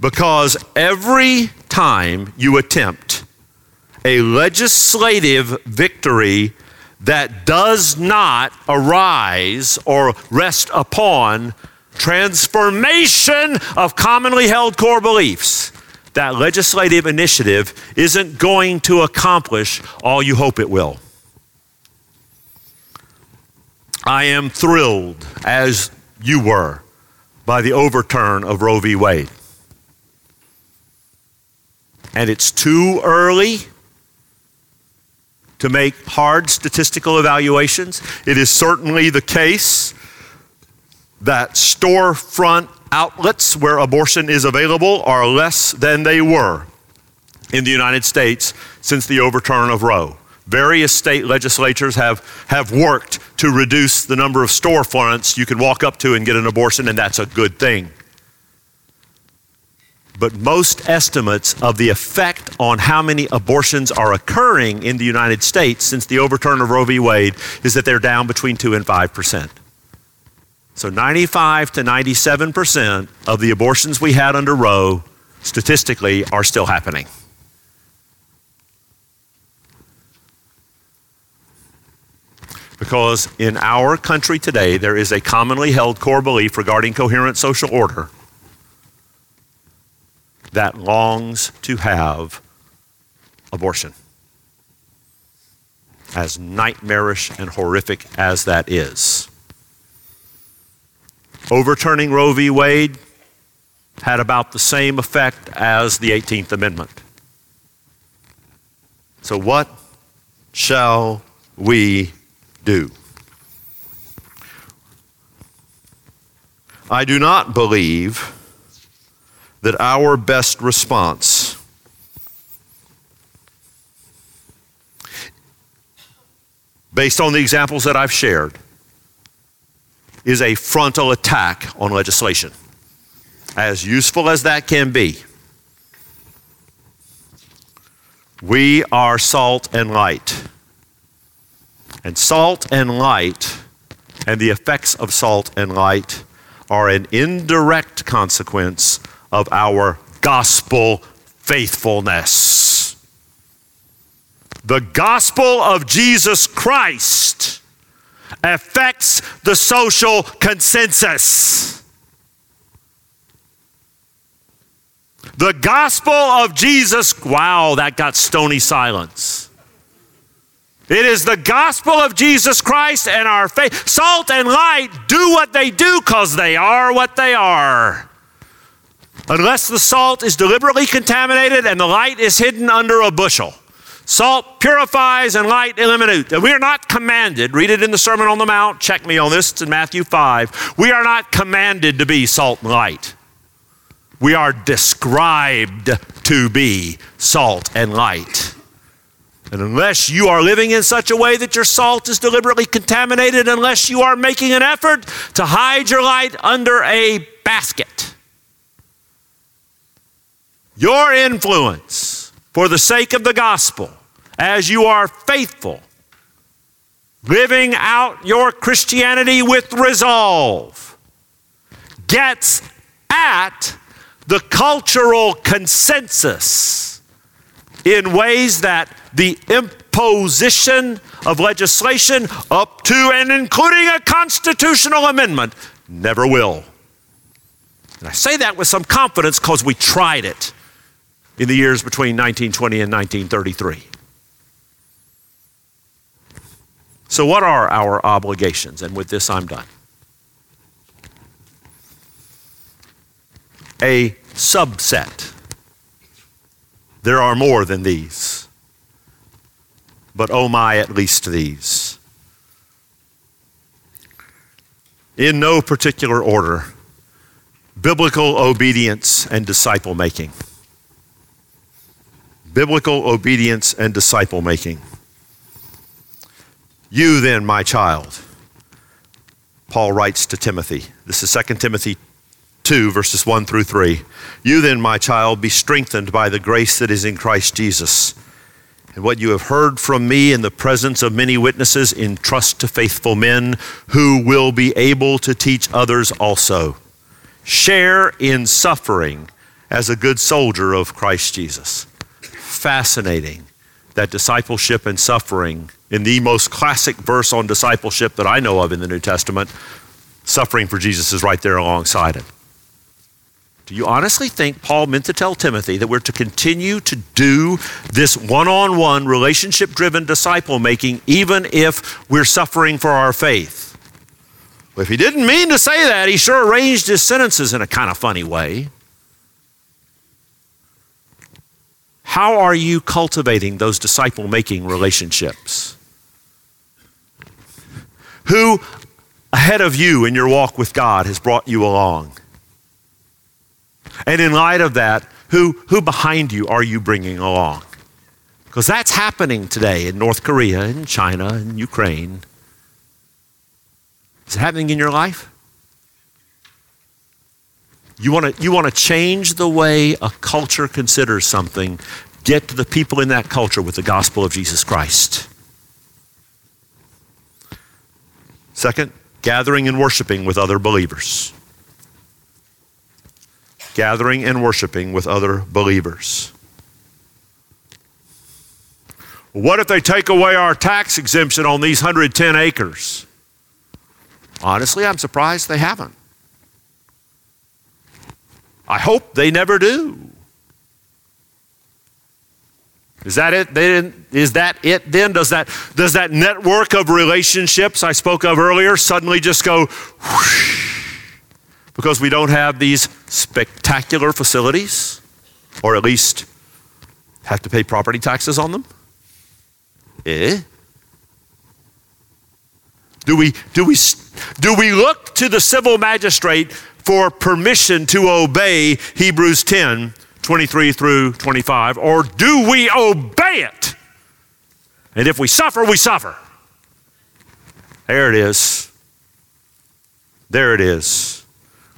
Because 0.00 0.56
every 0.74 1.50
time 1.68 2.32
you 2.38 2.56
attempt 2.56 3.24
a 4.02 4.22
legislative 4.22 5.62
victory 5.66 6.54
that 7.02 7.44
does 7.44 7.98
not 7.98 8.50
arise 8.66 9.78
or 9.84 10.14
rest 10.30 10.70
upon 10.72 11.52
transformation 11.96 13.58
of 13.76 13.94
commonly 13.94 14.48
held 14.48 14.78
core 14.78 15.02
beliefs, 15.02 15.70
that 16.14 16.34
legislative 16.34 17.06
initiative 17.06 17.74
isn't 17.96 18.38
going 18.38 18.80
to 18.80 19.02
accomplish 19.02 19.82
all 20.02 20.22
you 20.22 20.34
hope 20.34 20.58
it 20.58 20.68
will. 20.68 20.98
I 24.04 24.24
am 24.24 24.50
thrilled, 24.50 25.26
as 25.44 25.90
you 26.22 26.42
were, 26.42 26.82
by 27.46 27.62
the 27.62 27.72
overturn 27.72 28.44
of 28.44 28.62
Roe 28.62 28.80
v. 28.80 28.96
Wade. 28.96 29.30
And 32.14 32.28
it's 32.28 32.50
too 32.50 33.00
early 33.04 33.58
to 35.58 35.68
make 35.68 35.94
hard 36.06 36.50
statistical 36.50 37.18
evaluations. 37.18 38.02
It 38.26 38.38
is 38.38 38.50
certainly 38.50 39.10
the 39.10 39.20
case 39.20 39.94
that 41.20 41.50
storefront 41.50 42.68
outlets 42.92 43.56
where 43.56 43.78
abortion 43.78 44.28
is 44.28 44.44
available 44.44 45.02
are 45.04 45.26
less 45.26 45.72
than 45.72 46.02
they 46.02 46.20
were 46.20 46.66
in 47.52 47.64
the 47.64 47.70
United 47.70 48.04
States 48.04 48.54
since 48.80 49.06
the 49.06 49.20
overturn 49.20 49.70
of 49.70 49.82
Roe. 49.82 50.16
Various 50.46 50.94
state 50.94 51.24
legislatures 51.26 51.94
have, 51.94 52.24
have 52.48 52.72
worked 52.72 53.20
to 53.38 53.50
reduce 53.50 54.04
the 54.04 54.16
number 54.16 54.42
of 54.42 54.50
storefronts 54.50 55.36
you 55.36 55.46
can 55.46 55.58
walk 55.58 55.84
up 55.84 55.96
to 55.98 56.14
and 56.14 56.26
get 56.26 56.36
an 56.36 56.46
abortion, 56.46 56.88
and 56.88 56.98
that's 56.98 57.18
a 57.18 57.26
good 57.26 57.58
thing 57.58 57.90
but 60.20 60.34
most 60.38 60.86
estimates 60.88 61.60
of 61.62 61.78
the 61.78 61.88
effect 61.88 62.54
on 62.60 62.78
how 62.78 63.00
many 63.00 63.26
abortions 63.32 63.90
are 63.90 64.12
occurring 64.12 64.82
in 64.82 64.98
the 64.98 65.04
United 65.04 65.42
States 65.42 65.82
since 65.82 66.04
the 66.04 66.18
overturn 66.18 66.60
of 66.60 66.68
Roe 66.68 66.84
v. 66.84 67.00
Wade 67.00 67.34
is 67.64 67.72
that 67.74 67.86
they're 67.86 67.98
down 67.98 68.26
between 68.26 68.56
2 68.56 68.74
and 68.74 68.86
5 68.86 69.14
percent. 69.14 69.50
So 70.80 70.88
95 70.88 71.72
to 71.72 71.82
97 71.82 72.54
percent 72.54 73.10
of 73.26 73.38
the 73.38 73.50
abortions 73.50 74.00
we 74.00 74.14
had 74.14 74.34
under 74.34 74.56
Roe 74.56 75.04
statistically 75.42 76.24
are 76.32 76.42
still 76.42 76.64
happening. 76.64 77.06
Because 82.78 83.28
in 83.38 83.58
our 83.58 83.98
country 83.98 84.38
today, 84.38 84.78
there 84.78 84.96
is 84.96 85.12
a 85.12 85.20
commonly 85.20 85.72
held 85.72 86.00
core 86.00 86.22
belief 86.22 86.56
regarding 86.56 86.94
coherent 86.94 87.36
social 87.36 87.70
order 87.70 88.08
that 90.52 90.78
longs 90.78 91.52
to 91.60 91.76
have 91.76 92.40
abortion. 93.52 93.92
As 96.16 96.38
nightmarish 96.38 97.38
and 97.38 97.50
horrific 97.50 98.06
as 98.16 98.46
that 98.46 98.66
is. 98.70 99.29
Overturning 101.50 102.12
Roe 102.12 102.32
v. 102.32 102.48
Wade 102.48 102.96
had 104.02 104.20
about 104.20 104.52
the 104.52 104.58
same 104.58 104.98
effect 104.98 105.48
as 105.50 105.98
the 105.98 106.10
18th 106.10 106.52
Amendment. 106.52 107.02
So, 109.22 109.36
what 109.36 109.68
shall 110.52 111.22
we 111.56 112.12
do? 112.64 112.90
I 116.90 117.04
do 117.04 117.18
not 117.18 117.52
believe 117.52 118.36
that 119.62 119.78
our 119.80 120.16
best 120.16 120.62
response 120.62 121.56
based 126.94 127.20
on 127.20 127.32
the 127.32 127.38
examples 127.38 127.84
that 127.84 127.96
I've 127.96 128.12
shared 128.12 128.54
is 130.24 130.42
a 130.42 130.54
frontal 130.54 131.12
attack 131.12 131.68
on 131.78 131.90
legislation. 131.90 132.52
As 133.56 133.86
useful 133.86 134.28
as 134.28 134.42
that 134.44 134.66
can 134.66 134.92
be, 134.92 135.18
we 138.42 138.84
are 138.84 139.18
salt 139.18 139.74
and 139.74 139.90
light. 139.90 140.44
And 142.04 142.16
salt 142.16 142.66
and 142.72 142.98
light 142.98 143.58
and 144.26 144.40
the 144.40 144.50
effects 144.50 144.94
of 144.94 145.12
salt 145.12 145.50
and 145.56 145.74
light 145.74 146.24
are 146.70 146.88
an 146.88 147.06
indirect 147.10 148.04
consequence 148.06 149.00
of 149.32 149.48
our 149.50 149.98
gospel 150.20 150.98
faithfulness. 151.38 152.96
The 154.64 154.80
gospel 154.80 155.60
of 155.60 155.86
Jesus 155.86 156.46
Christ 156.46 157.59
affects 158.42 159.20
the 159.40 159.56
social 159.56 160.22
consensus. 160.22 161.82
The 165.36 165.52
gospel 165.52 166.12
of 166.12 166.54
Jesus, 166.54 167.22
wow, 167.24 167.74
that 167.76 167.96
got 167.96 168.16
stony 168.16 168.58
silence. 168.58 169.48
It 170.88 171.06
is 171.06 171.24
the 171.24 171.36
gospel 171.36 171.92
of 171.92 172.14
Jesus 172.14 172.60
Christ 172.60 173.06
and 173.06 173.28
our 173.28 173.48
faith. 173.48 173.88
Salt 173.88 174.30
and 174.30 174.48
light 174.48 174.88
do 175.06 175.30
what 175.30 175.52
they 175.52 175.70
do 175.70 176.00
because 176.00 176.34
they 176.34 176.56
are 176.56 176.92
what 176.92 177.14
they 177.16 177.32
are 177.32 178.10
unless 179.28 179.68
the 179.68 179.78
salt 179.78 180.22
is 180.22 180.34
deliberately 180.34 180.86
contaminated 180.86 181.64
and 181.64 181.78
the 181.78 181.86
light 181.86 182.18
is 182.18 182.36
hidden 182.38 182.68
under 182.68 183.00
a 183.00 183.10
bushel. 183.10 183.54
Salt 184.10 184.58
purifies 184.58 185.36
and 185.36 185.46
light 185.46 185.78
eliminates. 185.78 186.36
We 186.36 186.50
are 186.50 186.58
not 186.58 186.88
commanded, 186.88 187.54
read 187.54 187.70
it 187.70 187.80
in 187.80 187.92
the 187.92 187.96
Sermon 187.96 188.26
on 188.26 188.38
the 188.38 188.44
Mount, 188.44 188.80
check 188.80 189.06
me 189.06 189.18
on 189.18 189.30
this, 189.30 189.52
it's 189.52 189.62
in 189.62 189.70
Matthew 189.70 190.02
5. 190.02 190.74
We 190.76 190.90
are 190.90 191.04
not 191.04 191.30
commanded 191.30 192.00
to 192.00 192.06
be 192.06 192.26
salt 192.26 192.60
and 192.62 192.72
light. 192.72 193.14
We 194.18 194.34
are 194.34 194.52
described 194.52 195.90
to 196.24 196.48
be 196.50 196.98
salt 197.18 197.70
and 197.76 197.94
light. 197.94 198.56
And 199.52 199.60
unless 199.60 200.10
you 200.10 200.26
are 200.26 200.42
living 200.42 200.72
in 200.72 200.82
such 200.82 201.12
a 201.12 201.16
way 201.16 201.36
that 201.36 201.54
your 201.54 201.64
salt 201.64 202.08
is 202.08 202.18
deliberately 202.18 202.64
contaminated, 202.64 203.46
unless 203.46 203.88
you 203.88 204.00
are 204.00 204.16
making 204.16 204.50
an 204.50 204.62
effort 204.62 205.06
to 205.34 205.46
hide 205.46 205.88
your 205.88 206.02
light 206.02 206.34
under 206.42 206.82
a 206.82 207.28
basket, 207.44 208.16
your 210.76 211.14
influence 211.14 212.32
for 212.52 212.66
the 212.66 212.76
sake 212.76 213.12
of 213.12 213.22
the 213.22 213.32
gospel 213.32 213.98
as 214.40 214.70
you 214.70 214.84
are 214.84 215.06
faithful, 215.06 215.80
living 217.24 217.74
out 217.74 218.26
your 218.26 218.50
Christianity 218.50 219.42
with 219.42 219.70
resolve, 219.74 220.96
gets 222.06 222.62
at 223.10 223.76
the 224.26 224.40
cultural 224.40 225.34
consensus 225.34 227.02
in 227.84 228.14
ways 228.14 228.62
that 228.62 228.90
the 229.12 229.38
imposition 229.50 230.98
of 231.26 231.38
legislation 231.38 232.26
up 232.50 232.82
to 232.82 233.10
and 233.12 233.30
including 233.30 233.88
a 233.88 234.00
constitutional 234.00 235.04
amendment 235.04 235.54
never 235.86 236.26
will. 236.26 236.64
And 237.98 238.08
I 238.08 238.12
say 238.12 238.38
that 238.38 238.56
with 238.56 238.68
some 238.68 238.84
confidence 238.84 239.38
because 239.38 239.62
we 239.62 239.74
tried 239.74 240.24
it 240.24 240.54
in 241.38 241.46
the 241.46 241.56
years 241.56 241.82
between 241.82 242.16
1920 242.16 242.80
and 242.80 242.90
1933. 242.90 243.89
So, 247.10 247.26
what 247.26 247.42
are 247.42 247.68
our 247.68 248.04
obligations? 248.06 248.82
And 248.82 248.94
with 248.94 249.08
this, 249.08 249.28
I'm 249.28 249.44
done. 249.44 249.66
A 253.82 254.10
subset. 254.34 255.34
There 257.02 257.20
are 257.20 257.34
more 257.34 257.64
than 257.64 257.82
these, 257.82 258.46
but 260.14 260.30
oh 260.30 260.48
my, 260.48 260.76
at 260.76 260.90
least 260.90 261.24
these. 261.24 261.98
In 265.16 265.40
no 265.40 265.60
particular 265.60 266.22
order 266.22 266.66
biblical 267.80 268.38
obedience 268.38 269.26
and 269.26 269.44
disciple 269.44 269.96
making. 269.96 270.30
biblical 272.52 273.08
obedience 273.08 273.74
and 273.74 273.92
disciple 273.94 274.42
making. 274.42 274.78
You 276.92 277.20
then, 277.20 277.46
my 277.46 277.62
child, 277.62 278.20
Paul 279.68 279.92
writes 279.92 280.26
to 280.26 280.36
Timothy. 280.36 280.86
This 281.06 281.22
is 281.22 281.32
2 281.32 281.54
Timothy 281.54 281.96
2, 282.64 282.90
verses 282.90 283.24
1 283.24 283.46
through 283.46 283.62
3. 283.62 284.02
You 284.42 284.60
then, 284.60 284.80
my 284.80 284.98
child, 284.98 285.40
be 285.40 285.50
strengthened 285.50 286.10
by 286.10 286.28
the 286.28 286.40
grace 286.40 286.80
that 286.80 286.90
is 286.90 287.04
in 287.04 287.16
Christ 287.16 287.54
Jesus. 287.54 288.16
And 288.96 289.04
what 289.04 289.20
you 289.20 289.30
have 289.30 289.42
heard 289.42 289.78
from 289.78 290.08
me 290.08 290.32
in 290.32 290.42
the 290.42 290.50
presence 290.50 291.00
of 291.00 291.12
many 291.12 291.38
witnesses, 291.38 291.92
entrust 291.92 292.58
to 292.60 292.66
faithful 292.66 293.14
men 293.14 293.54
who 293.90 294.24
will 294.24 294.50
be 294.50 294.72
able 294.76 295.20
to 295.20 295.32
teach 295.32 295.72
others 295.72 296.10
also. 296.10 296.76
Share 297.44 298.08
in 298.18 298.48
suffering 298.48 299.30
as 299.70 299.88
a 299.88 299.94
good 299.94 300.18
soldier 300.18 300.72
of 300.72 300.96
Christ 300.96 301.34
Jesus. 301.34 301.84
Fascinating 302.20 303.46
that 303.94 304.10
discipleship 304.10 304.86
and 304.86 304.98
suffering, 304.98 305.70
in 305.90 306.02
the 306.04 306.20
most 306.20 306.50
classic 306.50 306.96
verse 306.96 307.32
on 307.32 307.46
discipleship 307.46 308.16
that 308.16 308.26
I 308.26 308.40
know 308.40 308.60
of 308.60 308.72
in 308.72 308.80
the 308.80 308.88
New 308.88 309.00
Testament, 309.00 309.50
suffering 310.24 310.66
for 310.66 310.78
Jesus 310.78 311.12
is 311.12 311.22
right 311.22 311.40
there 311.40 311.56
alongside 311.56 312.16
it. 312.16 312.24
Do 313.66 313.76
you 313.76 313.86
honestly 313.86 314.28
think 314.28 314.62
Paul 314.62 314.86
meant 314.86 315.04
to 315.04 315.12
tell 315.12 315.36
Timothy 315.36 315.76
that 315.76 315.86
we're 315.86 316.00
to 316.00 316.12
continue 316.12 316.80
to 316.80 316.96
do 317.14 317.56
this 317.92 318.16
one 318.16 318.48
on 318.48 318.76
one, 318.76 319.06
relationship 319.06 319.70
driven 319.70 320.04
disciple 320.04 320.58
making, 320.58 321.02
even 321.06 321.46
if 321.52 322.08
we're 322.10 322.24
suffering 322.24 322.78
for 322.78 322.90
our 322.90 323.12
faith? 323.12 323.76
Well, 324.74 324.82
if 324.82 324.88
he 324.88 324.96
didn't 324.96 325.24
mean 325.24 325.50
to 325.50 325.58
say 325.58 325.84
that, 325.84 326.08
he 326.08 326.16
sure 326.16 326.48
arranged 326.48 326.88
his 326.88 327.02
sentences 327.02 327.54
in 327.54 327.62
a 327.62 327.66
kind 327.66 327.90
of 327.90 327.96
funny 327.96 328.24
way. 328.24 328.70
How 332.10 332.40
are 332.40 332.56
you 332.56 332.80
cultivating 332.80 333.58
those 333.58 333.78
disciple 333.78 334.26
making 334.26 334.66
relationships? 334.66 335.76
Who 338.24 338.60
ahead 339.32 339.60
of 339.60 339.76
you 339.76 340.04
in 340.04 340.16
your 340.16 340.28
walk 340.28 340.58
with 340.58 340.74
God 340.74 341.06
has 341.06 341.20
brought 341.20 341.46
you 341.46 341.64
along? 341.64 342.18
And 344.08 344.20
in 344.20 344.32
light 344.32 344.60
of 344.60 344.74
that, 344.74 345.06
who, 345.28 345.52
who 345.68 345.80
behind 345.80 346.32
you 346.32 346.48
are 346.48 346.64
you 346.64 346.80
bringing 346.80 347.18
along? 347.18 347.62
Because 348.44 348.66
that's 348.66 348.90
happening 348.90 349.46
today 349.46 349.86
in 349.86 349.96
North 349.96 350.24
Korea, 350.24 350.64
in 350.64 350.86
China, 350.86 351.34
in 351.34 351.58
Ukraine. 351.58 352.22
Is 354.26 354.34
it 354.34 354.40
happening 354.40 354.70
in 354.70 354.78
your 354.78 354.90
life? 354.90 355.29
You 358.00 358.12
want 358.12 358.34
to 358.34 358.42
you 358.42 358.50
want 358.50 358.66
to 358.66 358.72
change 358.72 359.34
the 359.34 359.48
way 359.48 359.92
a 360.00 360.10
culture 360.20 360.66
considers 360.66 361.26
something, 361.26 361.78
get 362.24 362.48
to 362.48 362.56
the 362.56 362.64
people 362.64 363.00
in 363.00 363.08
that 363.08 363.28
culture 363.28 363.60
with 363.60 363.74
the 363.74 363.82
gospel 363.82 364.24
of 364.24 364.32
Jesus 364.32 364.64
Christ. 364.64 365.28
Second, 368.54 368.92
gathering 369.22 369.68
and 369.68 369.78
worshiping 369.78 370.24
with 370.24 370.38
other 370.38 370.58
believers 370.58 371.32
gathering 373.74 374.24
and 374.24 374.42
worshiping 374.42 374.92
with 374.92 375.06
other 375.06 375.44
believers. 375.50 376.32
What 379.32 379.60
if 379.60 379.68
they 379.68 379.80
take 379.80 380.08
away 380.08 380.34
our 380.34 380.54
tax 380.54 380.98
exemption 380.98 381.46
on 381.46 381.60
these 381.60 381.82
110 381.82 382.34
acres? 382.34 383.06
Honestly, 384.42 384.84
I'm 384.84 384.98
surprised 384.98 385.48
they 385.48 385.58
haven't. 385.58 385.94
I 388.70 388.78
hope 388.78 389.14
they 389.14 389.30
never 389.30 389.58
do. 389.58 389.98
Is 393.04 393.16
that 393.16 393.34
it? 393.34 393.48
Is 394.12 394.34
that 394.34 394.64
it 394.64 394.92
then? 394.92 395.12
Does 395.12 395.30
that, 395.30 395.48
does 395.74 395.94
that 395.94 396.10
network 396.10 396.74
of 396.74 396.88
relationships 396.88 397.82
I 397.82 397.92
spoke 397.92 398.24
of 398.24 398.38
earlier 398.38 398.76
suddenly 398.76 399.20
just 399.20 399.44
go 399.44 399.66
whoosh? 399.66 400.60
because 401.80 401.98
we 401.98 402.10
don't 402.10 402.28
have 402.28 402.58
these 402.58 402.90
spectacular 403.06 404.12
facilities, 404.12 405.00
or 405.62 405.76
at 405.76 405.82
least 405.82 406.26
have 407.24 407.40
to 407.40 407.48
pay 407.48 407.62
property 407.62 407.98
taxes 407.98 408.38
on 408.38 408.52
them? 408.52 408.66
Eh? 410.04 410.40
Do 413.06 413.16
we, 413.16 413.32
do 413.54 413.64
we, 413.64 413.76
do 414.40 414.54
we 414.54 414.72
look 414.72 415.14
to 415.14 415.30
the 415.30 415.40
civil 415.40 415.78
magistrate 415.78 416.52
for 416.84 417.10
permission 417.10 417.86
to 417.86 418.08
obey 418.08 418.76
Hebrews 418.96 419.44
10 419.44 419.94
23 420.22 420.72
through 420.72 421.12
25, 421.14 421.78
or 421.78 422.02
do 422.02 422.48
we 422.50 422.70
obey 422.70 423.42
it? 423.42 423.74
And 424.94 425.08
if 425.08 425.18
we 425.18 425.26
suffer, 425.26 425.64
we 425.64 425.76
suffer. 425.76 426.16
There 427.86 428.10
it 428.10 428.16
is. 428.16 428.70
There 430.28 430.54
it 430.54 430.60
is. 430.60 431.24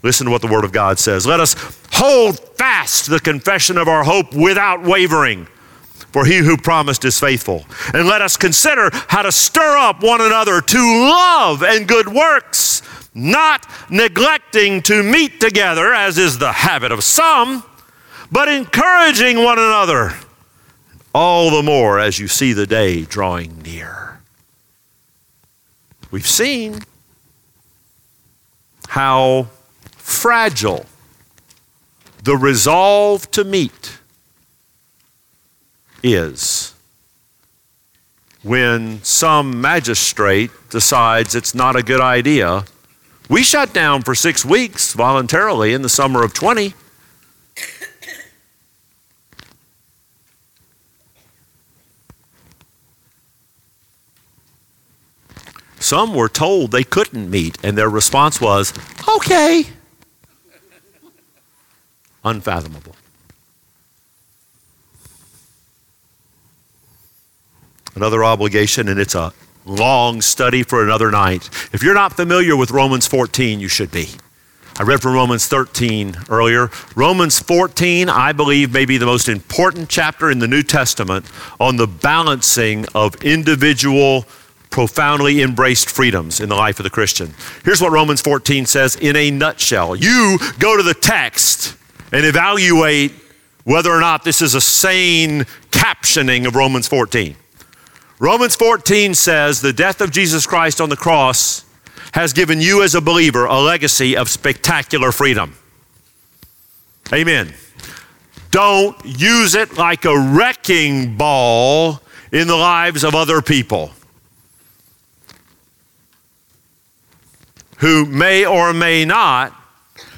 Listen 0.03 0.27
to 0.27 0.31
what 0.31 0.43
the 0.43 0.49
Word 0.49 0.65
of 0.65 0.73
God 0.73 0.99
says. 0.99 1.27
Let 1.27 1.41
us 1.41 1.55
hold 1.93 2.39
fast 2.57 3.09
the 3.09 3.21
confession 3.21 3.79
of 3.79 3.89
our 3.89 4.05
hope 4.05 4.35
without 4.35 4.83
wavering, 4.83 5.47
for 6.13 6.25
he 6.25 6.39
who 6.39 6.57
promised 6.57 7.05
is 7.05 7.19
faithful. 7.19 7.65
And 7.95 8.07
let 8.07 8.21
us 8.21 8.37
consider 8.37 8.91
how 9.09 9.23
to 9.23 9.33
stir 9.33 9.77
up 9.79 10.03
one 10.03 10.21
another 10.21 10.61
to 10.61 10.79
love 10.79 11.63
and 11.63 11.87
good 11.87 12.09
works, 12.09 12.83
not 13.15 13.67
neglecting 13.91 14.83
to 14.83 15.03
meet 15.03 15.41
together, 15.41 15.93
as 15.93 16.19
is 16.19 16.39
the 16.39 16.53
habit 16.53 16.93
of 16.93 17.05
some, 17.05 17.63
but 18.31 18.49
encouraging 18.49 19.43
one 19.43 19.59
another, 19.59 20.15
all 21.15 21.51
the 21.51 21.63
more 21.63 21.99
as 22.01 22.19
you 22.19 22.29
see 22.29 22.53
the 22.53 22.67
day 22.67 23.05
drawing 23.05 23.63
near. 23.63 24.21
We've 26.11 26.27
seen 26.27 26.81
how 28.89 29.49
fragile 29.97 30.87
the 32.25 32.37
resolve 32.37 33.31
to 33.33 33.45
meet 33.45 33.99
is 36.03 36.75
when 38.43 39.03
some 39.03 39.61
magistrate 39.61 40.51
decides 40.71 41.35
it's 41.35 41.55
not 41.55 41.77
a 41.77 41.83
good 41.83 42.01
idea. 42.01 42.65
We 43.29 43.43
shut 43.43 43.73
down 43.73 44.03
for 44.03 44.15
six 44.15 44.45
weeks 44.45 44.93
voluntarily 44.93 45.73
in 45.73 45.83
the 45.83 45.89
summer 45.89 46.23
of 46.23 46.35
20. 46.35 46.75
Some 55.79 56.15
were 56.15 56.29
told 56.29 56.71
they 56.71 56.85
couldn't 56.85 57.31
meet, 57.31 57.59
and 57.65 57.77
their 57.77 57.91
response 57.91 58.41
was, 58.41 58.73
okay 59.09 59.67
unfathomable. 62.25 62.95
Another 67.95 68.25
obligation, 68.25 68.89
and 68.89 68.99
it's 68.99 69.15
a 69.15 69.33
long 69.65 70.21
study 70.21 70.63
for 70.63 70.83
another 70.83 71.11
night. 71.11 71.49
If 71.73 71.83
you're 71.83 71.95
not 71.95 72.15
familiar 72.15 72.57
with 72.57 72.71
Romans 72.71 73.07
14, 73.07 73.61
you 73.61 73.69
should 73.69 73.91
be. 73.91 74.09
I 74.79 74.85
read 74.85 75.03
from 75.03 75.13
Romans 75.13 75.47
13 75.47 76.17
earlier. 76.31 76.71
Romans 76.97 77.39
14, 77.39 78.09
I 78.09 78.33
believe, 78.33 78.73
may 78.73 78.87
be 78.87 78.97
the 78.97 79.07
most 79.07 79.29
important 79.29 79.91
chapter 79.91 80.31
in 80.31 80.39
the 80.39 80.49
New 80.49 80.63
Testament 80.63 81.27
on 81.61 81.77
the 81.77 81.87
balancing 81.87 82.87
of 82.95 83.15
individual, 83.23 84.25
profoundly 84.71 85.43
embraced 85.43 85.91
freedoms 85.91 86.41
in 86.41 86.49
the 86.49 86.55
life 86.55 86.81
of 86.81 86.85
the 86.85 86.91
Christian. 86.91 87.35
Here's 87.65 87.83
what 87.83 87.93
Romans 87.93 88.23
14 88.23 88.65
says 88.65 88.97
in 88.97 89.15
a 89.15 89.31
nutshell. 89.31 89.95
You 89.95 90.39
go 90.59 90.77
to 90.77 90.83
the 90.83 90.95
text 90.95 91.77
and 92.11 92.25
evaluate 92.25 93.13
whether 93.65 93.91
or 93.91 94.01
not 94.01 94.25
this 94.25 94.41
is 94.41 94.55
a 94.55 94.61
sane 94.61 95.45
captioning 95.71 96.47
of 96.47 96.57
Romans 96.57 96.89
14. 96.89 97.37
Romans 98.23 98.55
14 98.55 99.15
says 99.15 99.61
the 99.61 99.73
death 99.73 100.01
of 100.01 100.13
Jesus 100.13 100.47
Christ 100.47 100.81
on 100.81 100.89
the 100.89 100.97
cross 100.97 101.65
has 102.13 102.33
given 102.33 102.61
you 102.61 102.85
as 102.85 102.95
a 102.95 103.01
believer 103.01 103.47
a 103.47 103.59
legacy 103.59 104.17
of 104.17 104.29
spectacular 104.29 105.11
freedom. 105.11 105.57
Amen. 107.13 107.53
Don't 108.53 108.97
use 109.05 109.57
it 109.57 109.77
like 109.77 110.05
a 110.05 110.17
wrecking 110.17 111.17
ball 111.17 112.01
in 112.31 112.47
the 112.47 112.55
lives 112.55 113.03
of 113.03 113.17
other 113.17 113.43
people 113.43 113.91
who 117.79 118.07
may 118.07 118.47
or 118.47 118.73
may 118.73 119.05
not 119.05 119.53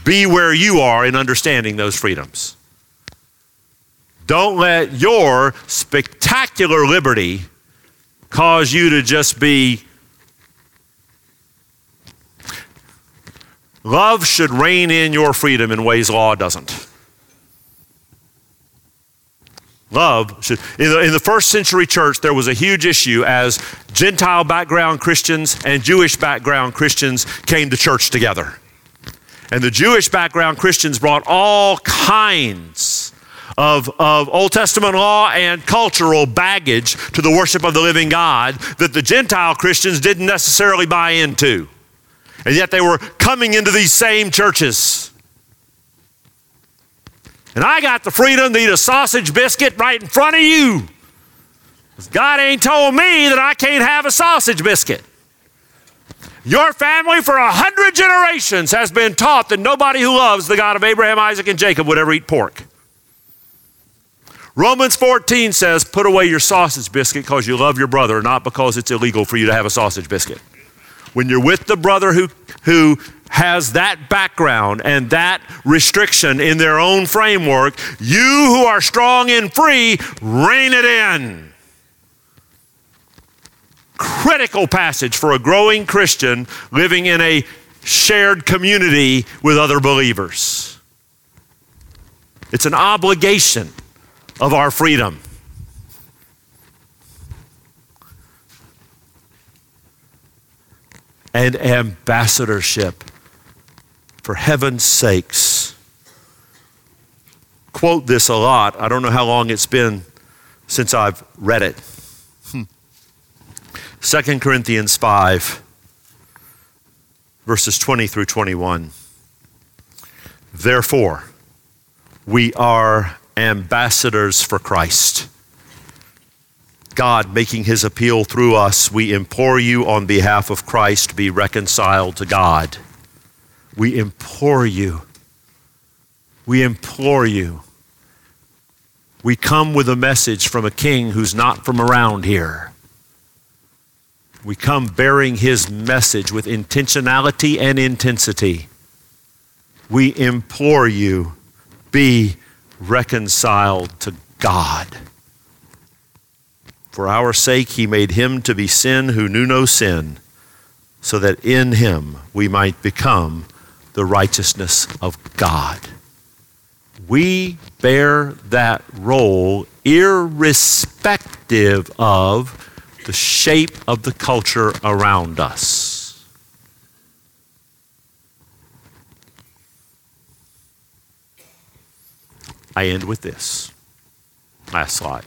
be 0.04 0.26
where 0.26 0.52
you 0.52 0.80
are 0.80 1.06
in 1.06 1.16
understanding 1.16 1.78
those 1.78 1.96
freedoms. 1.96 2.54
Don't 4.26 4.58
let 4.58 4.92
your 4.92 5.54
spectacular 5.66 6.86
liberty 6.86 7.44
cause 8.34 8.72
you 8.72 8.90
to 8.90 9.00
just 9.00 9.38
be. 9.38 9.80
Love 13.84 14.26
should 14.26 14.50
rein 14.50 14.90
in 14.90 15.12
your 15.12 15.32
freedom 15.32 15.70
in 15.70 15.84
ways 15.84 16.10
law 16.10 16.34
doesn't. 16.34 16.88
Love 19.92 20.44
should. 20.44 20.58
In 20.80 20.90
the, 20.90 21.00
in 21.02 21.12
the, 21.12 21.20
first 21.20 21.48
century 21.48 21.86
church, 21.86 22.20
there 22.20 22.34
was 22.34 22.48
a 22.48 22.52
huge 22.52 22.84
issue 22.84 23.22
as 23.24 23.60
Gentile 23.92 24.42
background 24.42 25.00
Christians 25.00 25.56
and 25.64 25.80
Jewish 25.80 26.16
background 26.16 26.74
Christians 26.74 27.26
came 27.42 27.70
to 27.70 27.76
church 27.76 28.10
together. 28.10 28.58
And 29.52 29.62
the 29.62 29.70
Jewish 29.70 30.08
background 30.08 30.58
Christians 30.58 30.98
brought 30.98 31.22
all 31.26 31.76
kinds 31.78 33.13
of, 33.56 33.90
of 33.98 34.28
Old 34.28 34.52
Testament 34.52 34.94
law 34.94 35.30
and 35.30 35.64
cultural 35.64 36.26
baggage 36.26 36.96
to 37.12 37.22
the 37.22 37.30
worship 37.30 37.64
of 37.64 37.74
the 37.74 37.80
living 37.80 38.08
God 38.08 38.54
that 38.78 38.92
the 38.92 39.02
Gentile 39.02 39.54
Christians 39.54 40.00
didn't 40.00 40.26
necessarily 40.26 40.86
buy 40.86 41.10
into. 41.10 41.68
And 42.44 42.54
yet 42.54 42.70
they 42.70 42.80
were 42.80 42.98
coming 42.98 43.54
into 43.54 43.70
these 43.70 43.92
same 43.92 44.30
churches. 44.30 45.10
And 47.54 47.64
I 47.64 47.80
got 47.80 48.02
the 48.02 48.10
freedom 48.10 48.52
to 48.52 48.58
eat 48.58 48.68
a 48.68 48.76
sausage 48.76 49.32
biscuit 49.32 49.78
right 49.78 50.02
in 50.02 50.08
front 50.08 50.36
of 50.36 50.42
you. 50.42 50.88
God 52.10 52.40
ain't 52.40 52.62
told 52.62 52.94
me 52.94 53.28
that 53.28 53.38
I 53.38 53.54
can't 53.54 53.84
have 53.84 54.04
a 54.04 54.10
sausage 54.10 54.62
biscuit. 54.62 55.02
Your 56.44 56.72
family 56.72 57.22
for 57.22 57.36
a 57.36 57.50
hundred 57.50 57.94
generations 57.94 58.72
has 58.72 58.90
been 58.90 59.14
taught 59.14 59.48
that 59.48 59.60
nobody 59.60 60.00
who 60.00 60.16
loves 60.16 60.46
the 60.46 60.56
God 60.56 60.76
of 60.76 60.84
Abraham, 60.84 61.18
Isaac, 61.18 61.46
and 61.46 61.58
Jacob 61.58 61.86
would 61.86 61.96
ever 61.96 62.12
eat 62.12 62.26
pork. 62.26 62.64
Romans 64.56 64.94
14 64.94 65.52
says, 65.52 65.84
Put 65.84 66.06
away 66.06 66.26
your 66.26 66.38
sausage 66.38 66.90
biscuit 66.92 67.24
because 67.24 67.46
you 67.46 67.56
love 67.56 67.76
your 67.76 67.88
brother, 67.88 68.22
not 68.22 68.44
because 68.44 68.76
it's 68.76 68.90
illegal 68.90 69.24
for 69.24 69.36
you 69.36 69.46
to 69.46 69.52
have 69.52 69.66
a 69.66 69.70
sausage 69.70 70.08
biscuit. 70.08 70.38
When 71.12 71.28
you're 71.28 71.44
with 71.44 71.66
the 71.66 71.76
brother 71.76 72.12
who, 72.12 72.28
who 72.62 72.98
has 73.30 73.72
that 73.72 74.08
background 74.08 74.82
and 74.84 75.10
that 75.10 75.42
restriction 75.64 76.40
in 76.40 76.58
their 76.58 76.78
own 76.78 77.06
framework, 77.06 77.78
you 77.98 78.20
who 78.20 78.64
are 78.64 78.80
strong 78.80 79.30
and 79.30 79.52
free, 79.52 79.98
rein 80.22 80.72
it 80.72 80.84
in. 80.84 81.52
Critical 83.96 84.68
passage 84.68 85.16
for 85.16 85.32
a 85.32 85.38
growing 85.38 85.86
Christian 85.86 86.46
living 86.70 87.06
in 87.06 87.20
a 87.20 87.44
shared 87.82 88.46
community 88.46 89.26
with 89.42 89.58
other 89.58 89.80
believers. 89.80 90.78
It's 92.52 92.66
an 92.66 92.74
obligation 92.74 93.72
of 94.40 94.52
our 94.52 94.70
freedom. 94.70 95.20
And 101.32 101.56
ambassadorship. 101.56 103.04
For 104.22 104.34
heaven's 104.34 104.82
sakes. 104.82 105.74
Quote 107.72 108.06
this 108.06 108.28
a 108.28 108.36
lot. 108.36 108.80
I 108.80 108.88
don't 108.88 109.02
know 109.02 109.10
how 109.10 109.26
long 109.26 109.50
it's 109.50 109.66
been 109.66 110.02
since 110.66 110.94
I've 110.94 111.22
read 111.36 111.62
it. 111.62 111.76
2 112.52 112.62
hmm. 114.22 114.38
Corinthians 114.38 114.96
5, 114.96 115.62
verses 117.46 117.78
20 117.78 118.06
through 118.06 118.24
21. 118.24 118.90
Therefore, 120.54 121.24
we 122.26 122.54
are 122.54 123.18
ambassadors 123.36 124.42
for 124.42 124.58
Christ. 124.58 125.28
God 126.94 127.34
making 127.34 127.64
his 127.64 127.82
appeal 127.82 128.24
through 128.24 128.54
us, 128.54 128.92
we 128.92 129.12
implore 129.12 129.58
you 129.58 129.88
on 129.88 130.06
behalf 130.06 130.50
of 130.50 130.64
Christ, 130.64 131.16
be 131.16 131.28
reconciled 131.30 132.16
to 132.16 132.26
God. 132.26 132.78
We 133.76 133.98
implore 133.98 134.64
you. 134.64 135.02
We 136.46 136.62
implore 136.62 137.26
you. 137.26 137.62
We 139.24 139.36
come 139.36 139.74
with 139.74 139.88
a 139.88 139.96
message 139.96 140.48
from 140.48 140.64
a 140.64 140.70
king 140.70 141.12
who's 141.12 141.34
not 141.34 141.64
from 141.64 141.80
around 141.80 142.24
here. 142.24 142.72
We 144.44 144.54
come 144.54 144.86
bearing 144.86 145.36
his 145.36 145.70
message 145.70 146.30
with 146.30 146.44
intentionality 146.44 147.58
and 147.58 147.78
intensity. 147.78 148.68
We 149.88 150.14
implore 150.16 150.86
you, 150.86 151.32
be 151.90 152.36
reconciled 152.80 153.98
to 154.00 154.14
God. 154.38 154.98
For 156.90 157.08
our 157.08 157.32
sake, 157.32 157.70
he 157.70 157.86
made 157.86 158.12
him 158.12 158.42
to 158.42 158.54
be 158.54 158.66
sin 158.66 159.10
who 159.10 159.28
knew 159.28 159.46
no 159.46 159.64
sin, 159.64 160.18
so 161.00 161.18
that 161.18 161.44
in 161.44 161.72
him 161.72 162.18
we 162.32 162.46
might 162.46 162.80
become 162.82 163.46
the 163.94 164.04
righteousness 164.04 164.86
of 165.02 165.18
God. 165.36 165.80
We 167.08 167.58
bear 167.80 168.32
that 168.48 168.82
role 168.92 169.66
irrespective 169.84 171.90
of 171.98 172.60
the 173.06 173.12
shape 173.12 173.76
of 173.86 174.02
the 174.02 174.12
culture 174.12 174.72
around 174.82 175.38
us. 175.38 175.83
I 182.76 182.86
end 182.86 183.04
with 183.04 183.20
this. 183.20 183.72
Last 184.72 184.96
slide. 184.96 185.24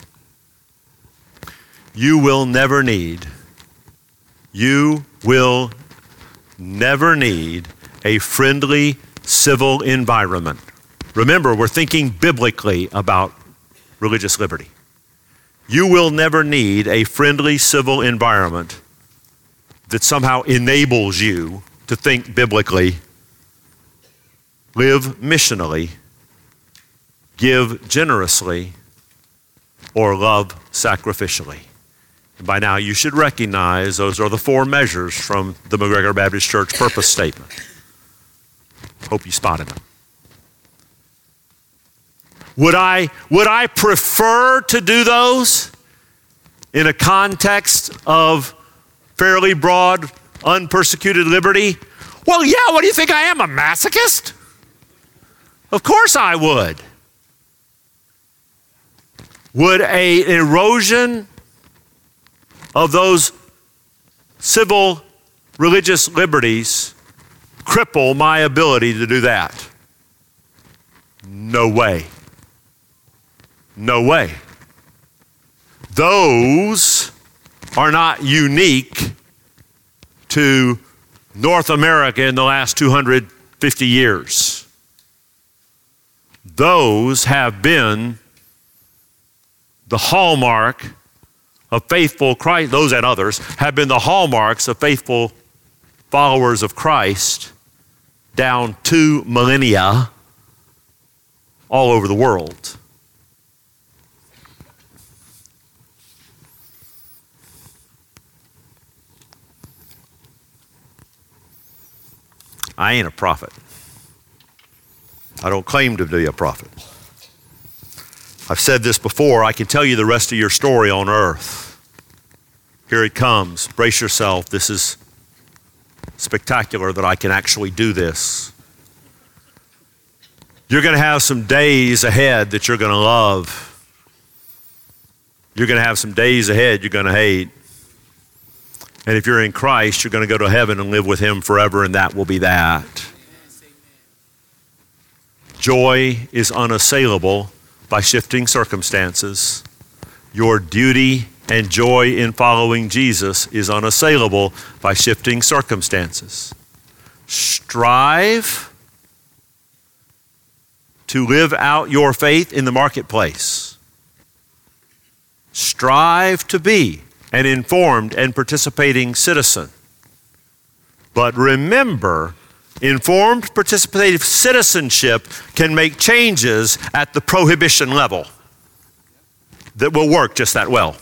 You 1.93 2.17
will 2.19 2.45
never 2.45 2.83
need, 2.83 3.25
you 4.51 5.05
will 5.23 5.71
never 6.57 7.15
need 7.15 7.67
a 8.05 8.19
friendly 8.19 8.97
civil 9.23 9.81
environment. 9.81 10.59
Remember, 11.15 11.55
we're 11.55 11.67
thinking 11.67 12.09
biblically 12.09 12.89
about 12.93 13.33
religious 13.99 14.39
liberty. 14.39 14.67
You 15.67 15.87
will 15.87 16.11
never 16.11 16.43
need 16.43 16.87
a 16.87 17.03
friendly 17.03 17.57
civil 17.57 18.01
environment 18.01 18.79
that 19.89 20.03
somehow 20.03 20.43
enables 20.43 21.19
you 21.19 21.63
to 21.87 21.95
think 21.95 22.35
biblically, 22.35 22.97
live 24.75 25.17
missionally, 25.19 25.91
give 27.37 27.87
generously, 27.87 28.73
or 29.93 30.15
love 30.15 30.49
sacrificially. 30.71 31.59
And 32.37 32.45
by 32.45 32.59
now, 32.59 32.75
you 32.75 32.93
should 32.93 33.13
recognize 33.13 33.97
those 33.97 34.19
are 34.19 34.29
the 34.29 34.37
four 34.37 34.65
measures 34.65 35.15
from 35.15 35.55
the 35.69 35.77
McGregor 35.77 36.13
Baptist 36.13 36.49
Church 36.49 36.73
purpose 36.73 37.07
statement. 37.07 37.51
Hope 39.09 39.25
you 39.25 39.31
spotted 39.31 39.67
them. 39.67 39.79
Would 42.57 42.75
I, 42.75 43.09
would 43.29 43.47
I 43.47 43.67
prefer 43.67 44.61
to 44.61 44.81
do 44.81 45.03
those 45.03 45.71
in 46.73 46.87
a 46.87 46.93
context 46.93 47.91
of 48.05 48.53
fairly 49.15 49.53
broad, 49.53 50.11
unpersecuted 50.43 51.27
liberty? 51.27 51.77
Well, 52.25 52.43
yeah, 52.43 52.71
what 52.71 52.81
do 52.81 52.87
you 52.87 52.93
think 52.93 53.11
I 53.11 53.21
am, 53.21 53.41
a 53.41 53.47
masochist? 53.47 54.33
Of 55.71 55.83
course 55.83 56.15
I 56.15 56.35
would. 56.35 56.77
Would 59.57 59.81
a 59.81 60.35
erosion 60.35 61.27
of 62.75 62.91
those 62.91 63.31
civil 64.37 65.01
religious 65.57 66.07
liberties 66.07 66.93
cripple 67.65 68.15
my 68.15 68.41
ability 68.41 68.93
to 68.93 69.07
do 69.07 69.21
that? 69.21 69.67
No 71.27 71.67
way. 71.67 72.05
No 73.75 74.03
way. 74.03 74.35
Those 75.89 77.11
are 77.75 77.91
not 77.91 78.21
unique 78.21 79.11
to 80.29 80.77
North 81.33 81.71
America 81.71 82.21
in 82.21 82.35
the 82.35 82.43
last 82.43 82.77
250 82.77 83.87
years. 83.87 84.67
Those 86.45 87.23
have 87.23 87.63
been 87.63 88.19
the 89.87 89.97
hallmark 89.97 90.85
of 91.71 91.83
faithful 91.89 92.35
Christ, 92.35 92.71
those 92.71 92.93
and 92.93 93.05
others, 93.05 93.39
have 93.57 93.75
been 93.75 93.87
the 93.87 93.99
hallmarks 93.99 94.67
of 94.67 94.77
faithful 94.77 95.31
followers 96.09 96.63
of 96.63 96.75
Christ 96.75 97.51
down 98.35 98.77
two 98.83 99.23
millennia 99.25 100.09
all 101.69 101.91
over 101.91 102.07
the 102.07 102.15
world. 102.15 102.77
I 112.77 112.93
ain't 112.93 113.07
a 113.07 113.11
prophet. 113.11 113.49
I 115.43 115.49
don't 115.49 115.65
claim 115.65 115.97
to 115.97 116.05
be 116.05 116.25
a 116.25 116.31
prophet. 116.31 116.69
I've 118.49 118.59
said 118.61 118.81
this 118.81 118.97
before, 118.97 119.43
I 119.43 119.51
can 119.51 119.67
tell 119.67 119.83
you 119.83 119.97
the 119.97 120.05
rest 120.05 120.31
of 120.31 120.37
your 120.37 120.49
story 120.49 120.89
on 120.89 121.09
earth. 121.09 121.65
Here 122.89 123.03
it 123.03 123.13
comes. 123.13 123.67
Brace 123.67 123.99
yourself. 123.99 124.47
This 124.47 124.69
is 124.69 124.95
spectacular 126.15 126.93
that 126.93 127.03
I 127.03 127.15
can 127.15 127.29
actually 127.29 127.71
do 127.71 127.91
this. 127.91 128.53
You're 130.69 130.81
going 130.81 130.95
to 130.95 131.01
have 131.01 131.21
some 131.21 131.43
days 131.43 132.05
ahead 132.05 132.51
that 132.51 132.67
you're 132.67 132.77
going 132.77 132.91
to 132.91 132.97
love. 132.97 133.63
you're 135.55 135.67
going 135.67 135.79
to 135.79 135.85
have 135.85 135.99
some 135.99 136.13
days 136.13 136.49
ahead 136.49 136.83
you're 136.83 136.89
going 136.89 137.05
to 137.05 137.11
hate. 137.11 137.49
And 139.05 139.17
if 139.17 139.25
you're 139.25 139.43
in 139.43 139.51
Christ, 139.51 140.03
you're 140.03 140.11
going 140.11 140.25
to 140.25 140.27
go 140.27 140.37
to 140.37 140.49
heaven 140.49 140.79
and 140.79 140.89
live 140.91 141.05
with 141.05 141.19
Him 141.19 141.41
forever, 141.41 141.83
and 141.83 141.95
that 141.95 142.13
will 142.13 142.25
be 142.25 142.37
that. 142.39 143.05
Joy 145.59 146.27
is 146.31 146.51
unassailable 146.51 147.49
by 147.89 148.01
shifting 148.01 148.47
circumstances. 148.47 149.63
Your 150.33 150.59
duty 150.59 151.27
and 151.49 151.69
joy 151.69 152.15
in 152.15 152.33
following 152.33 152.89
Jesus 152.89 153.47
is 153.47 153.69
unassailable 153.69 154.53
by 154.81 154.93
shifting 154.93 155.41
circumstances. 155.41 156.53
Strive 157.25 158.73
to 161.07 161.25
live 161.25 161.53
out 161.53 161.89
your 161.89 162.13
faith 162.13 162.51
in 162.51 162.65
the 162.65 162.71
marketplace. 162.71 163.77
Strive 165.53 166.47
to 166.49 166.59
be 166.59 167.01
an 167.31 167.45
informed 167.45 168.13
and 168.13 168.35
participating 168.35 169.15
citizen. 169.15 169.69
But 171.13 171.35
remember, 171.35 172.35
informed 172.81 173.53
participative 173.53 174.21
citizenship 174.21 175.27
can 175.55 175.73
make 175.73 175.97
changes 175.97 176.77
at 176.93 177.13
the 177.13 177.21
prohibition 177.21 177.91
level 177.91 178.25
that 179.75 179.93
will 179.93 180.09
work 180.09 180.35
just 180.35 180.53
that 180.53 180.69
well. 180.69 180.95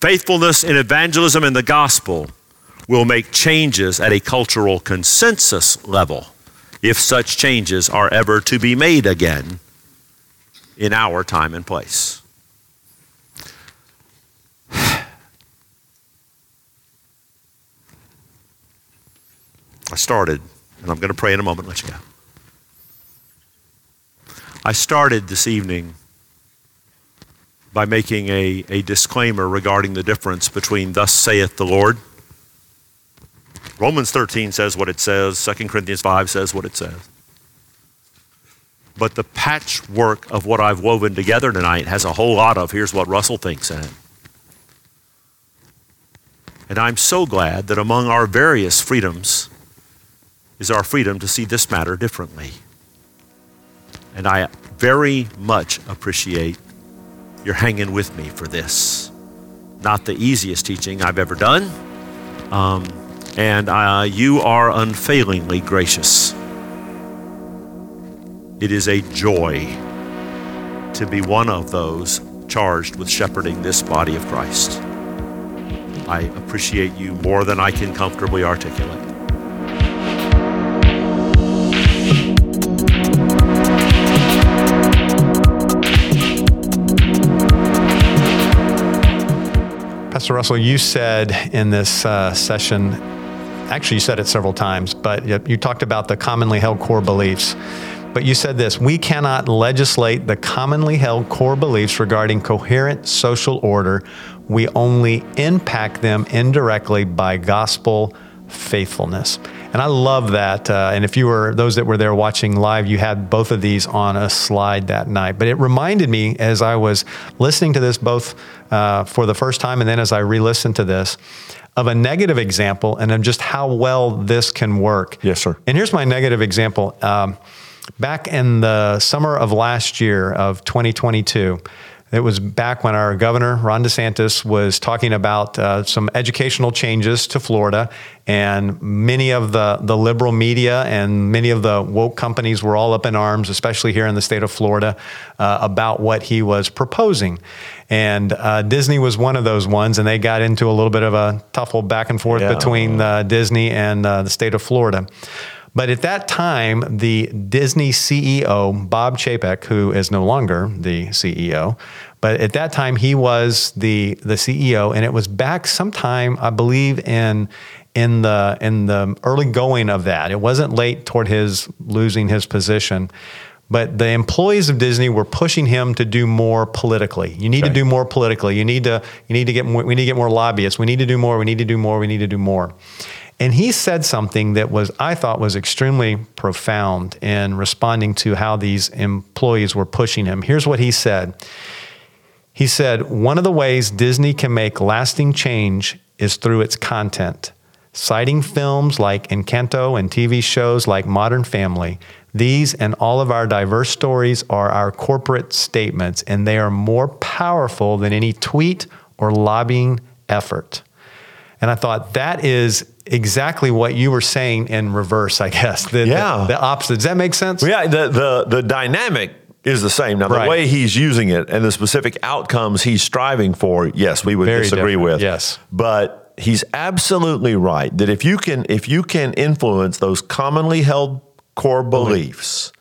Faithfulness 0.00 0.62
in 0.62 0.76
evangelism 0.76 1.44
and 1.44 1.56
the 1.56 1.62
gospel 1.62 2.30
will 2.88 3.04
make 3.04 3.32
changes 3.32 3.98
at 3.98 4.12
a 4.12 4.20
cultural 4.20 4.78
consensus 4.78 5.86
level 5.86 6.26
if 6.82 6.98
such 6.98 7.36
changes 7.36 7.88
are 7.88 8.12
ever 8.12 8.40
to 8.40 8.58
be 8.58 8.74
made 8.74 9.06
again 9.06 9.58
in 10.76 10.92
our 10.92 11.24
time 11.24 11.54
and 11.54 11.66
place. 11.66 12.22
I 19.92 19.96
started, 19.96 20.40
and 20.82 20.90
I'm 20.90 20.98
going 20.98 21.08
to 21.08 21.14
pray 21.14 21.32
in 21.32 21.40
a 21.40 21.42
moment, 21.42 21.68
let 21.68 21.82
you 21.82 21.88
go. 21.88 21.96
I 24.64 24.72
started 24.72 25.28
this 25.28 25.46
evening 25.46 25.94
by 27.72 27.84
making 27.84 28.28
a, 28.28 28.64
a 28.68 28.82
disclaimer 28.82 29.48
regarding 29.48 29.94
the 29.94 30.02
difference 30.02 30.48
between 30.48 30.94
thus 30.94 31.12
saith 31.12 31.56
the 31.56 31.66
Lord. 31.66 31.98
Romans 33.78 34.10
13 34.10 34.50
says 34.50 34.76
what 34.76 34.88
it 34.88 34.98
says, 34.98 35.44
2 35.44 35.68
Corinthians 35.68 36.00
5 36.00 36.30
says 36.30 36.54
what 36.54 36.64
it 36.64 36.74
says. 36.74 37.08
But 38.98 39.14
the 39.14 39.24
patchwork 39.24 40.30
of 40.30 40.46
what 40.46 40.58
I've 40.58 40.80
woven 40.80 41.14
together 41.14 41.52
tonight 41.52 41.86
has 41.86 42.04
a 42.04 42.14
whole 42.14 42.34
lot 42.34 42.56
of 42.56 42.70
here's 42.70 42.94
what 42.94 43.06
Russell 43.06 43.36
thinks 43.36 43.70
in 43.70 43.80
it. 43.80 43.90
And 46.68 46.78
I'm 46.78 46.96
so 46.96 47.26
glad 47.26 47.68
that 47.68 47.78
among 47.78 48.08
our 48.08 48.26
various 48.26 48.80
freedoms 48.80 49.48
is 50.58 50.70
our 50.70 50.82
freedom 50.82 51.18
to 51.18 51.28
see 51.28 51.44
this 51.44 51.70
matter 51.70 51.96
differently. 51.96 52.50
And 54.14 54.26
I 54.26 54.48
very 54.78 55.28
much 55.38 55.78
appreciate 55.88 56.58
you're 57.44 57.54
hanging 57.54 57.92
with 57.92 58.16
me 58.16 58.28
for 58.28 58.48
this. 58.48 59.10
Not 59.80 60.04
the 60.04 60.14
easiest 60.14 60.66
teaching 60.66 61.02
I've 61.02 61.18
ever 61.18 61.34
done. 61.34 61.70
Um, 62.50 62.84
and 63.36 63.68
uh, 63.68 64.06
you 64.08 64.40
are 64.40 64.70
unfailingly 64.70 65.60
gracious. 65.60 66.32
It 68.58 68.72
is 68.72 68.88
a 68.88 69.02
joy 69.12 69.66
to 70.94 71.06
be 71.06 71.20
one 71.20 71.50
of 71.50 71.70
those 71.70 72.22
charged 72.48 72.96
with 72.96 73.10
shepherding 73.10 73.60
this 73.60 73.82
body 73.82 74.16
of 74.16 74.26
Christ. 74.28 74.80
I 76.08 76.30
appreciate 76.36 76.94
you 76.94 77.12
more 77.16 77.44
than 77.44 77.60
I 77.60 77.70
can 77.70 77.94
comfortably 77.94 78.44
articulate. 78.44 79.05
Pastor 90.16 90.32
Russell, 90.32 90.56
you 90.56 90.78
said 90.78 91.30
in 91.52 91.68
this 91.68 92.06
uh, 92.06 92.32
session, 92.32 92.94
actually, 93.68 93.96
you 93.96 94.00
said 94.00 94.18
it 94.18 94.26
several 94.26 94.54
times, 94.54 94.94
but 94.94 95.26
you 95.46 95.58
talked 95.58 95.82
about 95.82 96.08
the 96.08 96.16
commonly 96.16 96.58
held 96.58 96.80
core 96.80 97.02
beliefs. 97.02 97.54
But 98.14 98.24
you 98.24 98.34
said 98.34 98.56
this 98.56 98.80
we 98.80 98.96
cannot 98.96 99.46
legislate 99.46 100.26
the 100.26 100.34
commonly 100.34 100.96
held 100.96 101.28
core 101.28 101.54
beliefs 101.54 102.00
regarding 102.00 102.40
coherent 102.40 103.06
social 103.06 103.58
order. 103.62 104.02
We 104.48 104.68
only 104.68 105.22
impact 105.36 106.00
them 106.00 106.24
indirectly 106.30 107.04
by 107.04 107.36
gospel 107.36 108.16
faithfulness. 108.48 109.38
And 109.76 109.82
I 109.82 109.88
love 109.88 110.30
that. 110.30 110.70
Uh, 110.70 110.92
and 110.94 111.04
if 111.04 111.18
you 111.18 111.26
were 111.26 111.54
those 111.54 111.74
that 111.74 111.84
were 111.84 111.98
there 111.98 112.14
watching 112.14 112.56
live, 112.56 112.86
you 112.86 112.96
had 112.96 113.28
both 113.28 113.50
of 113.50 113.60
these 113.60 113.86
on 113.86 114.16
a 114.16 114.30
slide 114.30 114.86
that 114.86 115.06
night. 115.06 115.32
But 115.32 115.48
it 115.48 115.56
reminded 115.56 116.08
me 116.08 116.34
as 116.38 116.62
I 116.62 116.76
was 116.76 117.04
listening 117.38 117.74
to 117.74 117.80
this 117.80 117.98
both 117.98 118.34
uh, 118.72 119.04
for 119.04 119.26
the 119.26 119.34
first 119.34 119.60
time 119.60 119.82
and 119.82 119.86
then 119.86 120.00
as 120.00 120.12
I 120.12 120.20
re 120.20 120.40
listened 120.40 120.76
to 120.76 120.84
this 120.84 121.18
of 121.76 121.88
a 121.88 121.94
negative 121.94 122.38
example 122.38 122.96
and 122.96 123.12
of 123.12 123.20
just 123.20 123.42
how 123.42 123.70
well 123.70 124.12
this 124.16 124.50
can 124.50 124.78
work. 124.78 125.18
Yes, 125.20 125.42
sir. 125.42 125.58
And 125.66 125.76
here's 125.76 125.92
my 125.92 126.06
negative 126.06 126.40
example. 126.40 126.96
Um, 127.02 127.36
back 128.00 128.28
in 128.28 128.62
the 128.62 128.98
summer 128.98 129.36
of 129.36 129.52
last 129.52 130.00
year 130.00 130.32
of 130.32 130.64
2022, 130.64 131.58
it 132.12 132.20
was 132.20 132.38
back 132.38 132.84
when 132.84 132.94
our 132.94 133.16
governor, 133.16 133.56
Ron 133.56 133.82
DeSantis, 133.82 134.44
was 134.44 134.78
talking 134.78 135.12
about 135.12 135.58
uh, 135.58 135.82
some 135.82 136.08
educational 136.14 136.70
changes 136.70 137.26
to 137.28 137.40
Florida. 137.40 137.90
And 138.28 138.80
many 138.80 139.32
of 139.32 139.50
the, 139.50 139.78
the 139.80 139.96
liberal 139.96 140.30
media 140.30 140.84
and 140.84 141.32
many 141.32 141.50
of 141.50 141.62
the 141.62 141.82
woke 141.82 142.16
companies 142.16 142.62
were 142.62 142.76
all 142.76 142.92
up 142.92 143.06
in 143.06 143.16
arms, 143.16 143.48
especially 143.50 143.92
here 143.92 144.06
in 144.06 144.14
the 144.14 144.22
state 144.22 144.44
of 144.44 144.52
Florida, 144.52 144.96
uh, 145.40 145.58
about 145.60 145.98
what 145.98 146.22
he 146.22 146.42
was 146.42 146.68
proposing. 146.68 147.40
And 147.90 148.32
uh, 148.32 148.62
Disney 148.62 149.00
was 149.00 149.18
one 149.18 149.34
of 149.34 149.42
those 149.42 149.66
ones, 149.66 149.98
and 149.98 150.06
they 150.06 150.18
got 150.18 150.42
into 150.42 150.70
a 150.70 150.72
little 150.72 150.90
bit 150.90 151.02
of 151.02 151.12
a 151.12 151.44
tuffle 151.52 151.86
back 151.86 152.08
and 152.08 152.20
forth 152.20 152.42
yeah. 152.42 152.54
between 152.54 153.00
uh, 153.00 153.24
Disney 153.24 153.70
and 153.72 154.06
uh, 154.06 154.22
the 154.22 154.30
state 154.30 154.54
of 154.54 154.62
Florida. 154.62 155.08
But 155.76 155.90
at 155.90 156.00
that 156.00 156.26
time, 156.26 156.84
the 156.88 157.26
Disney 157.26 157.90
CEO, 157.90 158.88
Bob 158.88 159.18
Chapek, 159.18 159.64
who 159.64 159.92
is 159.92 160.10
no 160.10 160.24
longer 160.24 160.72
the 160.74 161.08
CEO, 161.08 161.78
but 162.22 162.40
at 162.40 162.54
that 162.54 162.72
time 162.72 162.96
he 162.96 163.14
was 163.14 163.72
the 163.72 164.14
the 164.22 164.34
CEO, 164.34 164.96
and 164.96 165.04
it 165.04 165.12
was 165.12 165.28
back 165.28 165.66
sometime, 165.66 166.38
I 166.40 166.48
believe, 166.48 167.06
in 167.06 167.50
in 167.94 168.22
the 168.22 168.56
in 168.62 168.86
the 168.86 169.16
early 169.22 169.44
going 169.52 169.90
of 169.90 170.04
that. 170.04 170.30
It 170.30 170.40
wasn't 170.40 170.72
late 170.72 171.04
toward 171.04 171.28
his 171.28 171.68
losing 171.78 172.28
his 172.28 172.46
position. 172.46 173.10
But 173.68 173.98
the 173.98 174.08
employees 174.10 174.68
of 174.68 174.78
Disney 174.78 175.08
were 175.08 175.24
pushing 175.24 175.66
him 175.66 175.94
to 175.96 176.04
do 176.04 176.24
more 176.26 176.66
politically. 176.66 177.32
You 177.34 177.48
need 177.48 177.64
okay. 177.64 177.68
to 177.68 177.74
do 177.74 177.84
more 177.84 178.04
politically. 178.04 178.56
You 178.56 178.64
need 178.64 178.84
to 178.84 179.02
you 179.26 179.32
need 179.32 179.48
to 179.48 179.52
get 179.52 179.66
more, 179.66 179.84
we 179.84 179.94
need 179.94 180.02
to 180.02 180.06
get 180.06 180.16
more 180.16 180.30
lobbyists. 180.30 180.78
We 180.78 180.86
need 180.86 181.00
to 181.00 181.06
do 181.06 181.18
more. 181.18 181.36
We 181.36 181.44
need 181.44 181.58
to 181.58 181.64
do 181.64 181.76
more. 181.76 181.98
We 181.98 182.06
need 182.06 182.18
to 182.18 182.28
do 182.28 182.38
more. 182.38 182.74
And 183.38 183.52
he 183.54 183.70
said 183.70 184.04
something 184.04 184.54
that 184.54 184.70
was, 184.70 184.90
I 184.98 185.14
thought, 185.14 185.40
was 185.40 185.56
extremely 185.56 186.16
profound 186.36 187.18
in 187.20 187.56
responding 187.56 188.14
to 188.16 188.34
how 188.34 188.56
these 188.56 188.88
employees 188.90 189.74
were 189.74 189.84
pushing 189.84 190.24
him. 190.24 190.42
Here's 190.42 190.66
what 190.66 190.78
he 190.78 190.90
said 190.90 191.34
He 192.52 192.66
said, 192.66 193.10
One 193.10 193.36
of 193.38 193.44
the 193.44 193.52
ways 193.52 193.90
Disney 193.90 194.32
can 194.32 194.54
make 194.54 194.80
lasting 194.80 195.34
change 195.34 195.98
is 196.18 196.36
through 196.36 196.62
its 196.62 196.76
content. 196.76 197.52
Citing 197.92 198.42
films 198.42 198.98
like 198.98 199.28
Encanto 199.28 199.98
and 199.98 200.10
TV 200.10 200.42
shows 200.42 200.86
like 200.86 201.06
Modern 201.06 201.44
Family, 201.44 201.98
these 202.34 202.74
and 202.74 202.92
all 202.94 203.22
of 203.22 203.30
our 203.30 203.46
diverse 203.46 203.88
stories 203.88 204.44
are 204.50 204.70
our 204.70 204.92
corporate 204.92 205.54
statements, 205.54 206.22
and 206.24 206.46
they 206.46 206.58
are 206.58 206.70
more 206.70 207.08
powerful 207.08 207.96
than 207.96 208.12
any 208.12 208.34
tweet 208.34 208.86
or 209.16 209.32
lobbying 209.32 210.00
effort. 210.28 210.82
And 211.62 211.70
I 211.70 211.74
thought 211.74 212.12
that 212.12 212.44
is 212.44 212.92
exactly 213.06 213.70
what 213.70 213.94
you 213.94 214.10
were 214.10 214.20
saying 214.20 214.68
in 214.68 214.92
reverse, 214.92 215.40
I 215.40 215.50
guess. 215.50 215.90
The, 215.90 216.06
yeah. 216.06 216.38
The, 216.38 216.46
the 216.48 216.60
opposite. 216.60 216.96
Does 216.96 217.04
that 217.04 217.16
make 217.16 217.34
sense? 217.34 217.62
Yeah. 217.62 217.86
The, 217.86 218.08
the, 218.08 218.44
the 218.48 218.62
dynamic 218.62 219.32
is 219.64 219.82
the 219.82 219.90
same. 219.90 220.18
Now, 220.18 220.28
the 220.28 220.36
right. 220.36 220.48
way 220.48 220.66
he's 220.66 220.96
using 220.96 221.28
it 221.28 221.50
and 221.50 221.64
the 221.64 221.72
specific 221.72 222.16
outcomes 222.22 222.82
he's 222.82 223.02
striving 223.02 223.54
for, 223.54 223.88
yes, 223.88 224.24
we 224.24 224.36
would 224.36 224.46
Very 224.46 224.62
disagree 224.62 224.92
different. 224.92 225.02
with. 225.02 225.20
Yes. 225.22 225.58
But 225.72 226.34
he's 226.38 226.62
absolutely 226.74 227.56
right 227.56 227.96
that 227.96 228.08
if 228.08 228.24
you 228.24 228.36
can 228.36 228.66
if 228.68 228.88
you 228.88 229.02
can 229.02 229.32
influence 229.34 229.98
those 229.98 230.20
commonly 230.20 230.82
held 230.82 231.20
core 231.54 231.82
beliefs, 231.82 232.72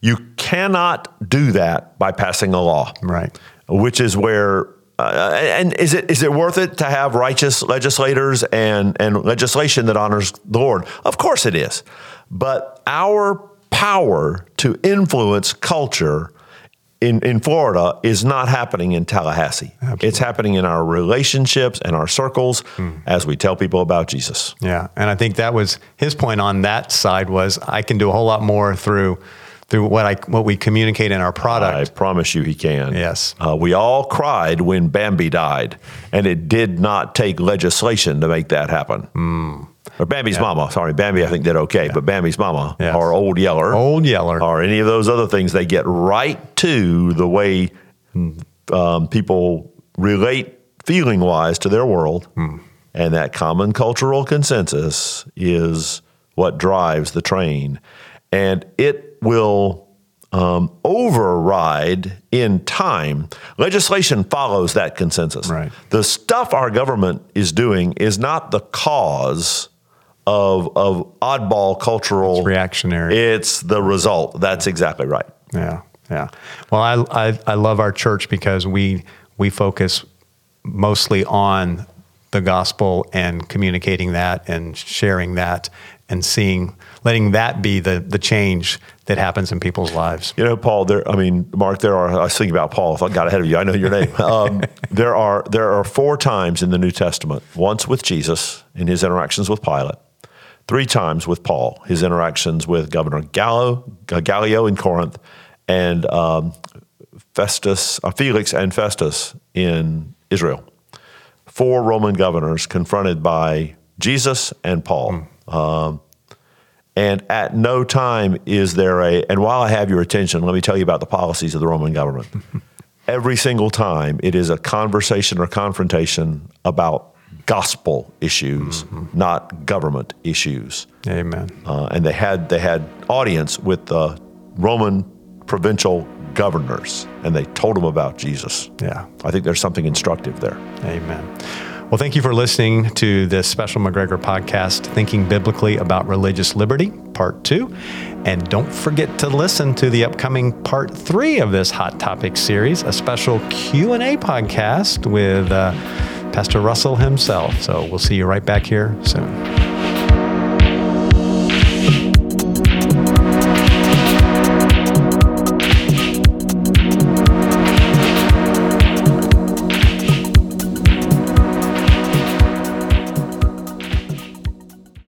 you 0.00 0.16
cannot 0.36 1.28
do 1.28 1.52
that 1.52 1.98
by 1.98 2.12
passing 2.12 2.54
a 2.54 2.62
law. 2.62 2.92
Right. 3.02 3.38
Which 3.68 4.00
is 4.00 4.16
where 4.16 4.68
uh, 5.02 5.32
and 5.34 5.72
is 5.74 5.94
it 5.94 6.10
is 6.10 6.22
it 6.22 6.32
worth 6.32 6.58
it 6.58 6.78
to 6.78 6.84
have 6.84 7.14
righteous 7.14 7.62
legislators 7.62 8.42
and 8.44 8.96
and 9.00 9.24
legislation 9.24 9.86
that 9.86 9.96
honors 9.96 10.32
the 10.44 10.58
Lord? 10.58 10.86
Of 11.04 11.18
course 11.18 11.46
it 11.46 11.54
is. 11.54 11.82
But 12.30 12.82
our 12.86 13.36
power 13.70 14.46
to 14.58 14.78
influence 14.82 15.52
culture 15.52 16.32
in, 17.00 17.20
in 17.24 17.40
Florida 17.40 17.98
is 18.04 18.24
not 18.24 18.48
happening 18.48 18.92
in 18.92 19.04
Tallahassee. 19.04 19.72
It's 20.00 20.18
happening 20.18 20.54
in 20.54 20.64
our 20.64 20.84
relationships 20.84 21.80
and 21.84 21.96
our 21.96 22.06
circles 22.06 22.62
as 23.06 23.26
we 23.26 23.36
tell 23.36 23.56
people 23.56 23.80
about 23.80 24.06
Jesus. 24.06 24.54
Yeah, 24.60 24.86
and 24.96 25.10
I 25.10 25.16
think 25.16 25.36
that 25.36 25.52
was 25.52 25.80
his 25.96 26.14
point 26.14 26.40
on 26.40 26.62
that 26.62 26.92
side 26.92 27.28
was 27.28 27.58
I 27.58 27.82
can 27.82 27.98
do 27.98 28.08
a 28.08 28.12
whole 28.12 28.26
lot 28.26 28.42
more 28.42 28.76
through 28.76 29.18
through 29.72 29.88
what 29.88 30.04
I 30.06 30.14
what 30.30 30.44
we 30.44 30.56
communicate 30.56 31.10
in 31.12 31.20
our 31.20 31.32
product. 31.32 31.90
I 31.90 31.92
promise 31.92 32.34
you 32.34 32.42
he 32.42 32.54
can. 32.54 32.92
Yes. 32.92 33.34
Uh, 33.40 33.56
we 33.56 33.72
all 33.72 34.04
cried 34.04 34.60
when 34.60 34.88
Bambi 34.88 35.30
died, 35.30 35.78
and 36.12 36.26
it 36.26 36.46
did 36.46 36.78
not 36.78 37.14
take 37.14 37.40
legislation 37.40 38.20
to 38.20 38.28
make 38.28 38.50
that 38.50 38.68
happen. 38.70 39.02
Hmm. 39.14 39.62
Or 39.98 40.06
Bambi's 40.06 40.38
mama. 40.38 40.70
Sorry, 40.70 40.92
Bambi 40.92 41.24
I 41.24 41.26
think 41.26 41.44
did 41.44 41.56
okay, 41.56 41.90
but 41.92 42.04
Bambi's 42.06 42.38
mama 42.38 42.76
Yes. 42.78 42.94
or 42.94 43.12
Old 43.12 43.38
Yeller. 43.38 43.74
Old 43.74 44.04
Yeller. 44.04 44.42
or 44.42 44.62
any 44.62 44.78
of 44.78 44.86
those 44.86 45.08
other 45.08 45.26
things, 45.26 45.52
they 45.52 45.66
get 45.66 45.84
right 45.86 46.54
to 46.56 47.12
the 47.14 47.26
way 47.28 47.70
um, 48.72 49.08
people 49.08 49.72
relate 49.98 50.58
feeling 50.84 51.20
wise 51.20 51.58
to 51.60 51.68
their 51.68 51.84
world. 51.86 52.28
And 52.94 53.14
that 53.14 53.32
common 53.32 53.72
cultural 53.72 54.24
consensus 54.24 55.24
is 55.34 56.02
what 56.34 56.58
drives 56.58 57.12
the 57.12 57.22
train. 57.22 57.80
And 58.30 58.64
it 58.78 59.11
will 59.22 59.88
um, 60.32 60.70
override 60.84 62.12
in 62.30 62.64
time. 62.64 63.28
Legislation 63.58 64.24
follows 64.24 64.74
that 64.74 64.96
consensus. 64.96 65.48
Right. 65.48 65.70
The 65.90 66.02
stuff 66.02 66.54
our 66.54 66.70
government 66.70 67.22
is 67.34 67.52
doing 67.52 67.92
is 67.94 68.18
not 68.18 68.50
the 68.50 68.60
cause 68.60 69.68
of, 70.26 70.74
of 70.76 71.18
oddball 71.20 71.78
cultural 71.80 72.42
reactionary. 72.42 73.16
it's 73.16 73.60
the 73.60 73.82
result. 73.82 74.40
That's 74.40 74.66
exactly 74.66 75.06
right. 75.06 75.26
Yeah, 75.52 75.82
yeah. 76.10 76.28
Well, 76.70 76.80
I, 76.80 77.28
I 77.28 77.38
I 77.46 77.54
love 77.54 77.80
our 77.80 77.92
church 77.92 78.28
because 78.28 78.66
we 78.66 79.04
we 79.36 79.50
focus 79.50 80.04
mostly 80.62 81.24
on 81.24 81.86
the 82.30 82.40
gospel 82.40 83.06
and 83.12 83.46
communicating 83.48 84.12
that 84.12 84.48
and 84.48 84.76
sharing 84.76 85.34
that 85.34 85.68
and 86.12 86.22
seeing 86.22 86.76
letting 87.04 87.32
that 87.32 87.62
be 87.62 87.80
the 87.80 87.98
the 87.98 88.18
change 88.18 88.78
that 89.06 89.16
happens 89.18 89.50
in 89.50 89.58
people's 89.58 89.92
lives. 89.92 90.34
You 90.36 90.44
know, 90.44 90.56
Paul. 90.56 90.84
There. 90.84 91.08
I 91.08 91.16
mean, 91.16 91.48
Mark. 91.56 91.80
There 91.80 91.96
are. 91.96 92.10
I 92.10 92.24
was 92.24 92.36
thinking 92.36 92.54
about 92.54 92.70
Paul. 92.70 92.94
If 92.94 93.02
I 93.02 93.08
got 93.08 93.26
ahead 93.26 93.40
of 93.40 93.46
you, 93.46 93.56
I 93.56 93.64
know 93.64 93.72
your 93.72 93.90
name. 93.90 94.12
Um, 94.22 94.62
there 94.90 95.16
are. 95.16 95.42
There 95.50 95.72
are 95.72 95.84
four 95.84 96.16
times 96.16 96.62
in 96.62 96.70
the 96.70 96.78
New 96.78 96.90
Testament. 96.90 97.42
Once 97.56 97.88
with 97.88 98.02
Jesus 98.02 98.62
in 98.74 98.86
his 98.86 99.02
interactions 99.02 99.48
with 99.50 99.62
Pilate. 99.62 99.96
Three 100.68 100.86
times 100.86 101.26
with 101.26 101.42
Paul, 101.42 101.82
his 101.86 102.02
interactions 102.02 102.68
with 102.68 102.90
Governor 102.90 103.22
Gallo, 103.22 103.90
Gallio 104.06 104.66
in 104.66 104.76
Corinth, 104.76 105.18
and 105.66 106.06
um, 106.06 106.52
Festus, 107.34 107.98
uh, 108.04 108.12
Felix 108.12 108.52
and 108.54 108.72
Festus 108.72 109.34
in 109.54 110.14
Israel. 110.30 110.62
Four 111.46 111.82
Roman 111.82 112.14
governors 112.14 112.66
confronted 112.66 113.22
by 113.22 113.74
Jesus 113.98 114.52
and 114.62 114.84
Paul. 114.84 115.26
Um, 115.48 116.00
and 116.94 117.24
at 117.30 117.56
no 117.56 117.84
time 117.84 118.36
is 118.44 118.74
there 118.74 119.00
a, 119.00 119.24
and 119.30 119.40
while 119.40 119.62
I 119.62 119.68
have 119.70 119.88
your 119.88 120.00
attention, 120.00 120.42
let 120.42 120.54
me 120.54 120.60
tell 120.60 120.76
you 120.76 120.82
about 120.82 121.00
the 121.00 121.06
policies 121.06 121.54
of 121.54 121.60
the 121.60 121.66
Roman 121.66 121.92
government. 121.92 122.28
Every 123.08 123.36
single 123.36 123.70
time 123.70 124.20
it 124.22 124.34
is 124.34 124.50
a 124.50 124.58
conversation 124.58 125.38
or 125.38 125.46
confrontation 125.46 126.48
about 126.64 127.14
gospel 127.46 128.12
issues, 128.20 128.84
not 129.12 129.66
government 129.66 130.14
issues. 130.22 130.86
Amen. 131.08 131.48
Uh, 131.66 131.88
and 131.90 132.06
they 132.06 132.12
had 132.12 132.48
they 132.48 132.60
had 132.60 132.88
audience 133.08 133.58
with 133.58 133.86
the 133.86 134.20
Roman 134.56 135.02
provincial 135.46 136.06
governors, 136.34 137.06
and 137.24 137.34
they 137.34 137.44
told 137.46 137.76
them 137.76 137.84
about 137.84 138.18
Jesus. 138.18 138.70
Yeah. 138.80 139.06
I 139.24 139.30
think 139.30 139.44
there's 139.44 139.60
something 139.60 139.84
instructive 139.84 140.40
there. 140.40 140.56
Amen. 140.84 141.38
Well, 141.92 141.98
thank 141.98 142.16
you 142.16 142.22
for 142.22 142.32
listening 142.32 142.88
to 142.94 143.26
this 143.26 143.46
special 143.46 143.82
McGregor 143.82 144.18
podcast, 144.18 144.86
Thinking 144.94 145.28
Biblically 145.28 145.76
About 145.76 146.08
Religious 146.08 146.56
Liberty, 146.56 146.90
Part 147.12 147.44
2. 147.44 147.70
And 148.24 148.48
don't 148.48 148.72
forget 148.72 149.18
to 149.18 149.28
listen 149.28 149.74
to 149.74 149.90
the 149.90 150.06
upcoming 150.06 150.54
Part 150.62 150.90
3 150.90 151.40
of 151.40 151.52
this 151.52 151.70
Hot 151.70 152.00
Topic 152.00 152.38
series, 152.38 152.82
a 152.82 152.94
special 152.94 153.40
Q&A 153.50 154.16
podcast 154.16 155.04
with 155.04 155.52
uh, 155.52 155.72
Pastor 156.32 156.62
Russell 156.62 156.96
himself. 156.96 157.60
So 157.60 157.84
we'll 157.84 157.98
see 157.98 158.14
you 158.14 158.24
right 158.24 158.42
back 158.42 158.64
here 158.64 158.96
soon. 159.04 159.91